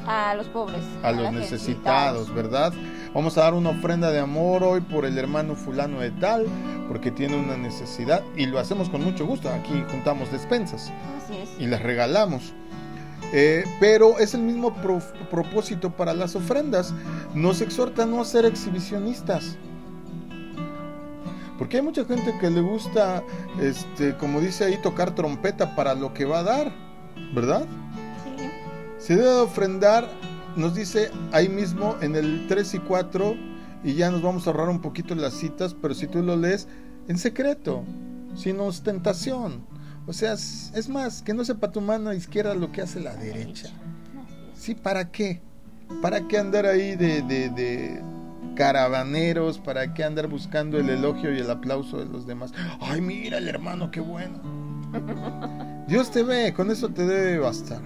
A 0.06 0.36
los 0.36 0.48
pobres. 0.50 0.82
A 1.04 1.12
los 1.12 1.32
necesitados, 1.32 2.34
¿verdad? 2.34 2.74
Vamos 3.14 3.38
a 3.38 3.42
dar 3.42 3.54
una 3.54 3.70
ofrenda 3.70 4.12
de 4.12 4.20
amor 4.20 4.62
hoy 4.64 4.82
por 4.82 5.06
el 5.06 5.18
hermano 5.18 5.56
fulano 5.56 6.02
de 6.02 6.12
tal, 6.12 6.46
porque 6.90 7.12
tiene 7.12 7.38
una 7.38 7.56
necesidad 7.58 8.22
y 8.36 8.46
lo 8.46 8.60
hacemos 8.60 8.90
con 8.90 9.04
mucho 9.04 9.26
gusto. 9.26 9.50
Aquí 9.50 9.84
juntamos 9.90 10.32
despensas 10.32 10.92
Así 11.24 11.38
es. 11.38 11.50
y 11.60 11.66
las 11.68 11.82
regalamos. 11.82 12.54
Eh, 13.34 13.64
pero 13.80 14.20
es 14.20 14.34
el 14.36 14.42
mismo 14.42 14.74
pro- 14.76 15.02
propósito 15.32 15.92
para 15.92 16.14
las 16.14 16.36
ofrendas. 16.36 16.94
Nos 17.34 17.62
exhorta 17.62 18.04
a 18.04 18.06
no 18.06 18.24
ser 18.26 18.46
exhibicionistas. 18.46 19.58
Porque 21.58 21.78
hay 21.78 21.84
mucha 21.84 22.04
gente 22.06 22.38
que 22.40 22.50
le 22.50 22.62
gusta, 22.62 23.24
este, 23.62 24.18
como 24.18 24.42
dice 24.42 24.66
ahí, 24.66 24.78
tocar 24.82 25.16
trompeta 25.16 25.76
para 25.76 25.96
lo 25.96 26.14
que 26.14 26.26
va 26.26 26.40
a 26.40 26.44
dar, 26.44 26.72
¿verdad? 27.34 27.66
Sí. 28.24 28.50
Se 28.98 29.16
debe 29.16 29.30
de 29.30 29.42
ofrendar, 29.42 30.10
nos 30.56 30.76
dice 30.76 31.12
ahí 31.32 31.48
mismo 31.48 31.96
en 32.02 32.16
el 32.16 32.48
3 32.48 32.74
y 32.74 32.80
4, 32.80 33.36
y 33.84 33.94
ya 33.94 34.12
nos 34.12 34.22
vamos 34.22 34.48
a 34.48 34.50
ahorrar 34.50 34.70
un 34.70 34.82
poquito 34.82 35.16
las 35.16 35.34
citas, 35.34 35.76
pero 35.80 35.94
si 35.94 36.08
tú 36.08 36.22
lo 36.24 36.36
lees 36.36 36.68
en 37.08 37.18
secreto, 37.18 37.84
sin 38.36 38.60
ostentación. 38.60 39.64
O 40.08 40.14
sea, 40.14 40.34
es 40.34 40.72
es 40.76 40.90
más, 40.90 41.22
que 41.22 41.34
no 41.34 41.46
sepa 41.46 41.72
tu 41.72 41.82
mano 41.82 42.14
izquierda 42.14 42.54
lo 42.54 42.72
que 42.72 42.82
hace 42.82 43.00
la 43.00 43.16
derecha. 43.16 43.70
Sí, 44.56 44.76
¿para 44.76 45.12
qué? 45.12 45.42
¿Para 46.02 46.28
qué 46.28 46.38
andar 46.38 46.66
ahí 46.66 46.96
de, 46.96 47.22
de, 47.22 47.50
de 47.50 48.02
caravaneros? 48.56 49.60
¿Para 49.60 49.94
qué 49.94 50.04
andar 50.04 50.28
buscando 50.28 50.80
el 50.80 50.90
elogio 50.90 51.34
y 51.34 51.40
el 51.40 51.52
aplauso 51.52 51.98
de 51.98 52.06
los 52.06 52.26
demás? 52.26 52.54
Ay, 52.80 53.02
mira 53.02 53.38
el 53.38 53.48
hermano, 53.48 53.92
qué 53.92 54.00
bueno. 54.00 54.42
Dios 55.88 56.10
te 56.10 56.24
ve, 56.24 56.54
con 56.54 56.72
eso 56.72 56.90
te 56.90 57.06
debe 57.06 57.40
bastar. 57.40 57.82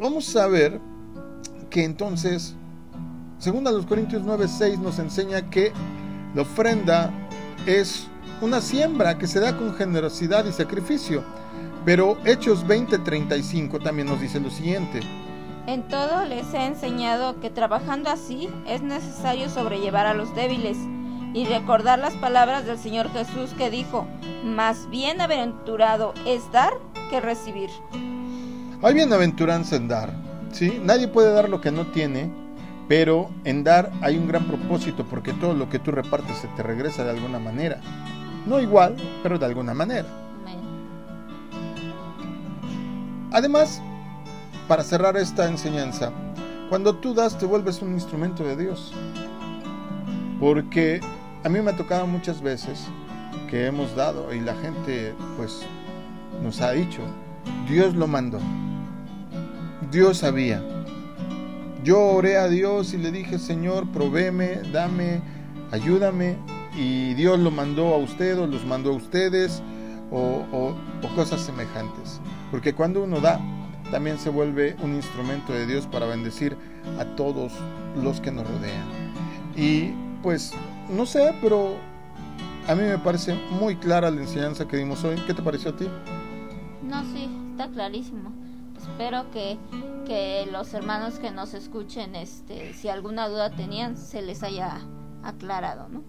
Vamos 0.00 0.34
a 0.34 0.46
ver 0.46 0.80
que 1.68 1.84
entonces, 1.84 2.56
según 3.38 3.66
a 3.66 3.70
los 3.70 3.86
Corintios 3.86 4.22
9:6 4.22 4.78
nos 4.78 4.98
enseña 4.98 5.50
que 5.50 5.72
la 6.34 6.42
ofrenda 6.42 7.12
es 7.66 8.08
una 8.40 8.60
siembra 8.60 9.18
que 9.18 9.26
se 9.26 9.40
da 9.40 9.56
con 9.56 9.74
generosidad 9.74 10.46
y 10.46 10.52
sacrificio. 10.52 11.22
Pero 11.84 12.18
Hechos 12.24 12.66
20:35 12.66 13.82
también 13.82 14.08
nos 14.08 14.20
dice 14.20 14.40
lo 14.40 14.50
siguiente. 14.50 15.00
En 15.66 15.86
todo 15.88 16.24
les 16.24 16.52
he 16.54 16.64
enseñado 16.64 17.38
que 17.40 17.50
trabajando 17.50 18.10
así 18.10 18.48
es 18.66 18.82
necesario 18.82 19.48
sobrellevar 19.48 20.06
a 20.06 20.14
los 20.14 20.34
débiles 20.34 20.76
y 21.34 21.44
recordar 21.44 21.98
las 21.98 22.14
palabras 22.14 22.64
del 22.64 22.78
Señor 22.78 23.10
Jesús 23.12 23.52
que 23.56 23.70
dijo, 23.70 24.06
más 24.44 24.88
bienaventurado 24.90 26.14
es 26.26 26.50
dar 26.50 26.72
que 27.08 27.20
recibir. 27.20 27.70
Hay 28.82 28.94
bienaventuranza 28.94 29.76
en 29.76 29.88
dar, 29.88 30.12
¿sí? 30.50 30.80
Nadie 30.82 31.06
puede 31.06 31.32
dar 31.32 31.48
lo 31.48 31.60
que 31.60 31.70
no 31.70 31.86
tiene, 31.88 32.32
pero 32.88 33.30
en 33.44 33.62
dar 33.62 33.92
hay 34.00 34.16
un 34.16 34.26
gran 34.26 34.46
propósito 34.46 35.04
porque 35.04 35.32
todo 35.34 35.54
lo 35.54 35.68
que 35.68 35.78
tú 35.78 35.92
repartes 35.92 36.38
se 36.38 36.48
te 36.48 36.62
regresa 36.62 37.04
de 37.04 37.10
alguna 37.10 37.38
manera. 37.38 37.78
No 38.46 38.58
igual, 38.58 38.96
pero 39.22 39.38
de 39.38 39.46
alguna 39.46 39.74
manera. 39.74 40.08
Además, 43.32 43.80
para 44.70 44.84
cerrar 44.84 45.16
esta 45.16 45.48
enseñanza, 45.48 46.12
cuando 46.68 46.94
tú 46.94 47.12
das 47.12 47.36
te 47.36 47.44
vuelves 47.44 47.82
un 47.82 47.92
instrumento 47.94 48.44
de 48.44 48.56
Dios. 48.56 48.92
Porque 50.38 51.00
a 51.42 51.48
mí 51.48 51.60
me 51.60 51.72
ha 51.72 51.76
tocado 51.76 52.06
muchas 52.06 52.40
veces 52.40 52.86
que 53.50 53.66
hemos 53.66 53.96
dado 53.96 54.32
y 54.32 54.38
la 54.38 54.54
gente 54.54 55.12
pues 55.36 55.62
nos 56.40 56.60
ha 56.60 56.70
dicho, 56.70 57.00
Dios 57.68 57.96
lo 57.96 58.06
mandó. 58.06 58.38
Dios 59.90 60.18
sabía. 60.18 60.62
Yo 61.82 62.00
oré 62.00 62.36
a 62.36 62.46
Dios 62.46 62.94
y 62.94 62.98
le 62.98 63.10
dije, 63.10 63.40
Señor, 63.40 63.90
provéeme, 63.90 64.60
dame, 64.72 65.20
ayúdame. 65.72 66.36
Y 66.76 67.14
Dios 67.14 67.40
lo 67.40 67.50
mandó 67.50 67.92
a 67.92 67.96
usted 67.96 68.38
o 68.38 68.46
los 68.46 68.64
mandó 68.64 68.90
a 68.90 68.94
ustedes 68.94 69.64
o, 70.12 70.76
cosas 71.16 71.40
semejantes. 71.40 72.20
Porque 72.52 72.72
cuando 72.72 73.02
uno 73.02 73.20
da, 73.20 73.40
también 73.90 74.18
se 74.18 74.30
vuelve 74.30 74.76
un 74.82 74.94
instrumento 74.94 75.52
de 75.52 75.66
Dios 75.66 75.86
para 75.86 76.06
bendecir 76.06 76.56
a 76.98 77.04
todos 77.16 77.52
los 77.96 78.20
que 78.20 78.30
nos 78.30 78.46
rodean. 78.46 78.86
Y 79.56 79.92
pues, 80.22 80.52
no 80.88 81.06
sé, 81.06 81.34
pero 81.40 81.76
a 82.68 82.74
mí 82.74 82.82
me 82.82 82.98
parece 82.98 83.34
muy 83.50 83.76
clara 83.76 84.10
la 84.10 84.20
enseñanza 84.20 84.66
que 84.66 84.76
dimos 84.76 85.02
hoy. 85.04 85.16
¿Qué 85.26 85.34
te 85.34 85.42
pareció 85.42 85.70
a 85.70 85.76
ti? 85.76 85.88
No, 86.82 87.02
sí, 87.12 87.28
está 87.50 87.68
clarísimo. 87.68 88.32
Espero 88.78 89.30
que, 89.30 89.58
que 90.06 90.48
los 90.50 90.72
hermanos 90.72 91.18
que 91.18 91.30
nos 91.30 91.54
escuchen, 91.54 92.14
este, 92.14 92.72
si 92.74 92.88
alguna 92.88 93.28
duda 93.28 93.50
tenían, 93.50 93.96
se 93.96 94.22
les 94.22 94.42
haya 94.42 94.80
aclarado, 95.22 95.88
¿no? 95.88 96.02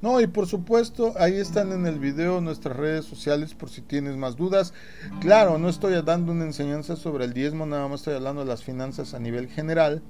No, 0.00 0.20
y 0.20 0.28
por 0.28 0.46
supuesto, 0.46 1.14
ahí 1.18 1.34
están 1.34 1.72
en 1.72 1.86
el 1.86 1.98
video 1.98 2.40
nuestras 2.40 2.76
redes 2.76 3.04
sociales 3.04 3.54
por 3.54 3.68
si 3.68 3.82
tienes 3.82 4.16
más 4.16 4.36
dudas. 4.36 4.72
Claro, 5.20 5.58
no 5.58 5.68
estoy 5.68 6.00
dando 6.02 6.30
una 6.32 6.44
enseñanza 6.44 6.94
sobre 6.94 7.24
el 7.24 7.32
diezmo, 7.32 7.66
nada 7.66 7.88
más 7.88 8.00
estoy 8.00 8.14
hablando 8.14 8.42
de 8.42 8.46
las 8.46 8.62
finanzas 8.62 9.14
a 9.14 9.18
nivel 9.18 9.48
general. 9.48 10.02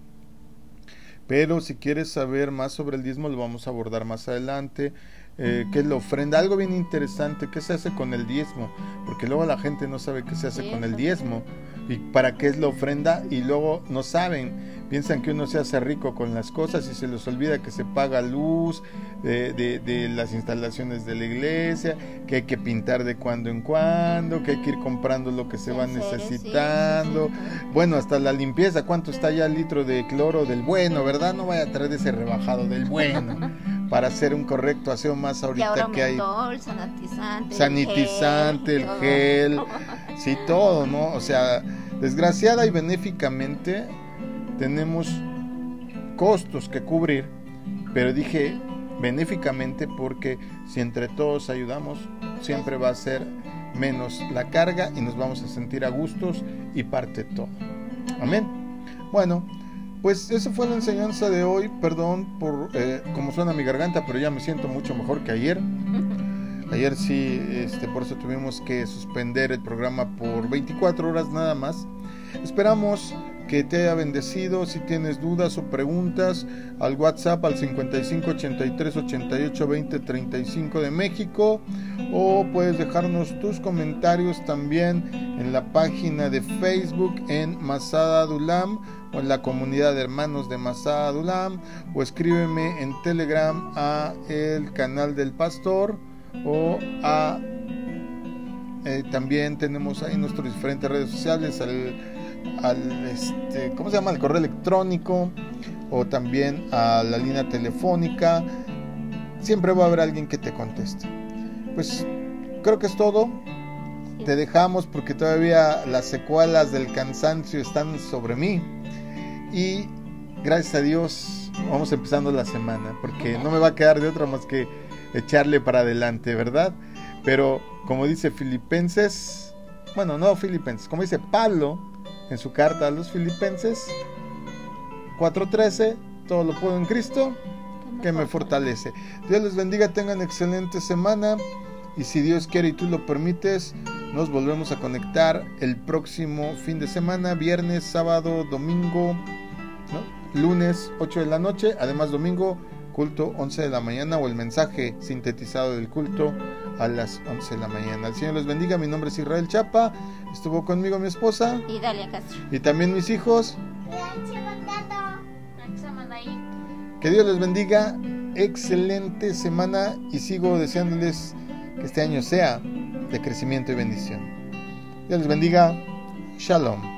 Pero 1.27 1.61
si 1.61 1.74
quieres 1.77 2.11
saber 2.11 2.51
más 2.51 2.72
sobre 2.72 2.96
el 2.96 3.03
diezmo, 3.03 3.29
lo 3.29 3.38
vamos 3.38 3.66
a 3.66 3.70
abordar 3.70 4.05
más 4.05 4.29
adelante. 4.29 4.92
Eh, 5.38 5.66
¿Qué 5.72 5.81
es 5.81 5.87
la 5.87 5.94
ofrenda? 5.94 6.38
Algo 6.38 6.57
bien 6.57 6.74
interesante, 6.74 7.48
¿qué 7.51 7.61
se 7.61 7.74
hace 7.74 7.94
con 7.94 8.12
el 8.12 8.27
diezmo? 8.27 8.74
Porque 9.07 9.27
luego 9.27 9.46
la 9.46 9.59
gente 9.59 9.87
no 9.87 9.98
sabe 9.98 10.24
qué 10.24 10.35
se 10.35 10.48
hace 10.48 10.68
con 10.68 10.85
el 10.85 10.96
diezmo 10.96 11.44
y 11.88 11.96
para 11.96 12.37
qué 12.37 12.48
es 12.48 12.59
la 12.59 12.66
ofrenda 12.66 13.22
y 13.31 13.42
luego 13.42 13.85
no 13.88 14.03
saben, 14.03 14.77
piensan 14.88 15.22
que 15.22 15.33
uno 15.33 15.46
se 15.46 15.59
hace 15.59 15.79
rico 15.81 16.14
con 16.14 16.35
las 16.35 16.51
cosas 16.51 16.88
y 16.90 16.94
se 16.94 17.07
les 17.09 17.27
olvida 17.29 17.59
que 17.59 17.70
se 17.70 17.85
paga 17.85 18.22
luz 18.22 18.83
de, 19.22 19.53
de- 19.53 19.79
de 19.81 20.09
las 20.09 20.33
instalaciones 20.33 21.05
de 21.05 21.14
la 21.14 21.24
iglesia, 21.27 21.96
que 22.27 22.37
hay 22.37 22.42
que 22.42 22.57
pintar 22.59 23.05
de 23.05 23.16
cuando 23.16 23.51
en 23.51 23.61
cuando, 23.62 24.42
que 24.42 24.53
hay 24.53 24.62
que 24.62 24.70
ir 24.70 24.79
comprando 24.79 25.31
lo 25.31 25.48
que 25.48 25.59
se 25.59 25.72
va 25.72 25.87
necesitando. 25.87 27.31
Bueno, 27.72 27.96
hasta 27.96 28.18
la 28.18 28.33
limpieza, 28.33 28.85
¿cuánto 28.85 29.11
está 29.11 29.31
ya 29.31 29.46
el 29.46 29.55
litro 29.55 29.85
de 29.85 30.07
cloro 30.07 30.44
del 30.44 30.62
bueno, 30.62 31.05
verdad? 31.05 31.35
No 31.35 31.46
vaya 31.46 31.62
a 31.64 31.72
traer 31.72 31.92
ese 31.92 32.12
rebajado 32.12 32.66
del 32.66 32.85
bueno. 32.87 33.51
para 33.88 34.09
hacer 34.09 34.35
un 34.35 34.44
correcto 34.44 34.92
aseo 34.92 35.16
más 35.16 35.42
ahorita 35.42 35.88
que 35.94 36.03
hay. 36.03 36.18
El 36.53 36.61
sanitizante, 36.61 37.55
sanitizante, 37.55 38.77
el 38.77 38.87
gel, 39.01 39.61
sí, 40.18 40.37
todo, 40.46 40.87
¿no? 40.87 41.12
O 41.14 41.20
sea, 41.20 41.62
desgraciada 42.01 42.66
y 42.66 42.70
benéficamente 42.70 43.87
tenemos 44.59 45.09
costos 46.16 46.68
que 46.68 46.83
cubrir, 46.83 47.27
pero 47.94 48.12
dije 48.12 48.59
benéficamente 49.01 49.87
porque 49.87 50.38
si 50.66 50.81
entre 50.81 51.09
todos 51.09 51.51
ayudamos, 51.51 51.99
siempre 52.40 52.77
va 52.77 52.90
a 52.90 52.94
ser 52.94 53.25
menos 53.75 54.21
la 54.33 54.51
carga 54.51 54.90
y 54.94 55.01
nos 55.01 55.16
vamos 55.16 55.42
a 55.42 55.49
sentir 55.49 55.85
a 55.85 55.88
gustos 55.88 56.42
y 56.75 56.83
parte 56.83 57.25
todo. 57.25 57.49
Amén. 58.21 58.47
Bueno, 59.12 59.47
pues 60.03 60.31
eso 60.31 60.53
fue 60.53 60.68
la 60.68 60.75
enseñanza 60.75 61.31
de 61.31 61.44
hoy. 61.44 61.71
Perdón 61.81 62.38
por 62.38 62.71
eh, 62.75 63.03
cómo 63.14 63.33
suena 63.33 63.53
mi 63.53 63.62
garganta, 63.62 64.05
pero 64.07 64.18
ya 64.18 64.31
me 64.31 64.40
siento 64.40 64.68
mucho 64.68 64.94
mejor 64.94 65.21
que 65.25 65.33
ayer. 65.33 65.61
Ayer 66.71 66.97
sí, 66.97 67.40
este, 67.51 67.88
por 67.88 68.03
eso 68.03 68.16
tuvimos 68.16 68.61
que 68.61 68.87
suspender 68.87 69.53
el 69.53 69.61
programa 69.61 70.14
por 70.16 70.51
24 70.51 71.09
horas 71.09 71.31
nada 71.31 71.55
más. 71.55 71.87
Esperamos 72.44 73.14
que 73.48 73.64
te 73.64 73.78
haya 73.78 73.94
bendecido. 73.94 74.66
Si 74.66 74.78
tienes 74.80 75.20
dudas 75.20 75.58
o 75.58 75.64
preguntas, 75.64 76.46
al 76.78 76.94
WhatsApp 76.94 77.44
al 77.44 77.56
55 77.56 78.30
83 78.30 78.96
88 78.96 79.66
20 79.66 79.98
35 80.00 80.80
de 80.80 80.90
México. 80.92 81.61
O 82.12 82.46
puedes 82.52 82.78
dejarnos 82.78 83.38
tus 83.40 83.58
comentarios 83.58 84.44
también 84.44 85.11
en 85.12 85.52
la 85.52 85.72
página 85.72 86.30
de 86.30 86.42
Facebook 86.42 87.14
en 87.28 87.61
Masada 87.61 88.26
Dulam 88.26 88.78
o 89.12 89.18
en 89.18 89.28
la 89.28 89.42
comunidad 89.42 89.94
de 89.94 90.02
hermanos 90.02 90.48
de 90.48 90.58
Masada 90.58 91.11
Dulam. 91.11 91.61
O 91.94 92.02
escríbeme 92.02 92.80
en 92.80 92.92
Telegram 93.02 93.72
a 93.74 94.14
el 94.28 94.72
canal 94.72 95.16
del 95.16 95.32
pastor 95.32 95.98
o 96.44 96.78
a 97.02 97.40
eh, 98.84 99.02
también 99.11 99.58
tenemos 99.58 100.02
ahí 100.02 100.16
nuestras 100.16 100.54
diferentes 100.54 100.88
redes 100.88 101.11
sociales 101.11 101.61
al 101.61 102.17
al 102.62 103.07
este, 103.09 103.72
¿cómo 103.77 103.90
se 103.90 103.96
llama? 103.96 104.11
el 104.11 104.18
correo 104.18 104.38
electrónico 104.38 105.31
o 105.90 106.07
también 106.07 106.66
a 106.72 107.03
la 107.03 107.18
línea 107.18 107.48
telefónica. 107.48 108.44
Siempre 109.40 109.72
va 109.72 109.85
a 109.85 109.87
haber 109.87 110.01
alguien 110.01 110.27
que 110.27 110.38
te 110.38 110.53
conteste. 110.53 111.09
Pues 111.74 112.07
creo 112.62 112.79
que 112.79 112.87
es 112.87 112.96
todo. 112.96 113.29
Te 114.24 114.35
dejamos 114.37 114.87
porque 114.87 115.14
todavía 115.14 115.87
las 115.87 116.05
secuelas 116.05 116.72
del 116.72 116.92
cansancio 116.92 117.61
están 117.61 117.98
sobre 117.98 118.35
mí. 118.35 118.61
Y 119.53 119.87
gracias 120.42 120.74
a 120.74 120.83
Dios 120.83 121.51
vamos 121.70 121.90
empezando 121.92 122.31
la 122.31 122.44
semana 122.44 122.96
porque 123.01 123.38
no 123.38 123.51
me 123.51 123.59
va 123.59 123.68
a 123.68 123.74
quedar 123.74 124.01
de 124.01 124.09
otra 124.09 124.27
más 124.27 124.46
que 124.46 124.68
echarle 125.14 125.61
para 125.61 125.81
adelante, 125.81 126.35
¿verdad? 126.35 126.74
Pero 127.24 127.61
como 127.87 128.07
dice 128.07 128.31
Filipenses, 128.31 129.55
bueno, 129.96 130.18
no 130.18 130.37
Filipenses, 130.37 130.88
como 130.88 131.03
dice 131.03 131.18
Pablo, 131.18 131.79
en 132.30 132.38
su 132.38 132.52
carta 132.52 132.86
a 132.86 132.90
los 132.90 133.10
filipenses 133.10 133.86
4.13, 135.18 135.96
todo 136.26 136.44
lo 136.44 136.58
puedo 136.60 136.76
en 136.76 136.84
Cristo 136.84 137.34
que 138.02 138.12
me 138.12 138.26
fortalece. 138.26 138.92
Dios 139.28 139.42
les 139.42 139.56
bendiga, 139.56 139.88
tengan 139.88 140.22
excelente 140.22 140.80
semana 140.80 141.36
y 141.96 142.04
si 142.04 142.20
Dios 142.20 142.46
quiere 142.46 142.68
y 142.68 142.72
tú 142.72 142.86
lo 142.86 143.04
permites, 143.06 143.74
nos 144.14 144.30
volvemos 144.30 144.70
a 144.70 144.76
conectar 144.76 145.44
el 145.60 145.76
próximo 145.76 146.54
fin 146.64 146.78
de 146.78 146.86
semana, 146.86 147.34
viernes, 147.34 147.84
sábado, 147.84 148.44
domingo, 148.44 149.16
lunes 150.34 150.92
8 151.00 151.20
de 151.20 151.26
la 151.26 151.38
noche, 151.38 151.74
además 151.80 152.10
domingo 152.10 152.58
culto 152.92 153.32
11 153.36 153.62
de 153.62 153.68
la 153.68 153.80
mañana 153.80 154.18
o 154.18 154.26
el 154.26 154.34
mensaje 154.34 154.96
sintetizado 155.00 155.76
del 155.76 155.88
culto 155.88 156.34
a 156.78 156.88
las 156.88 157.20
11 157.28 157.54
de 157.54 157.60
la 157.60 157.68
mañana. 157.68 158.08
El 158.08 158.14
Señor 158.14 158.34
les 158.34 158.46
bendiga, 158.46 158.78
mi 158.78 158.86
nombre 158.86 159.08
es 159.08 159.18
Israel 159.18 159.48
Chapa, 159.48 159.92
estuvo 160.32 160.64
conmigo 160.64 160.98
mi 160.98 161.08
esposa 161.08 161.60
y 161.68 161.78
Dalia 161.80 162.10
Castro. 162.10 162.38
Y 162.50 162.60
también 162.60 162.94
mis 162.94 163.10
hijos. 163.10 163.56
Que 167.00 167.10
Dios 167.10 167.26
les 167.26 167.38
bendiga, 167.38 167.96
excelente 168.34 169.32
semana 169.32 169.96
y 170.10 170.18
sigo 170.18 170.58
deseándoles 170.58 171.34
que 171.76 171.86
este 171.86 172.02
año 172.02 172.22
sea 172.22 172.58
de 172.58 173.20
crecimiento 173.20 173.72
y 173.72 173.76
bendición. 173.76 174.20
Dios 175.08 175.20
les 175.20 175.28
bendiga, 175.28 175.72
shalom. 176.38 176.97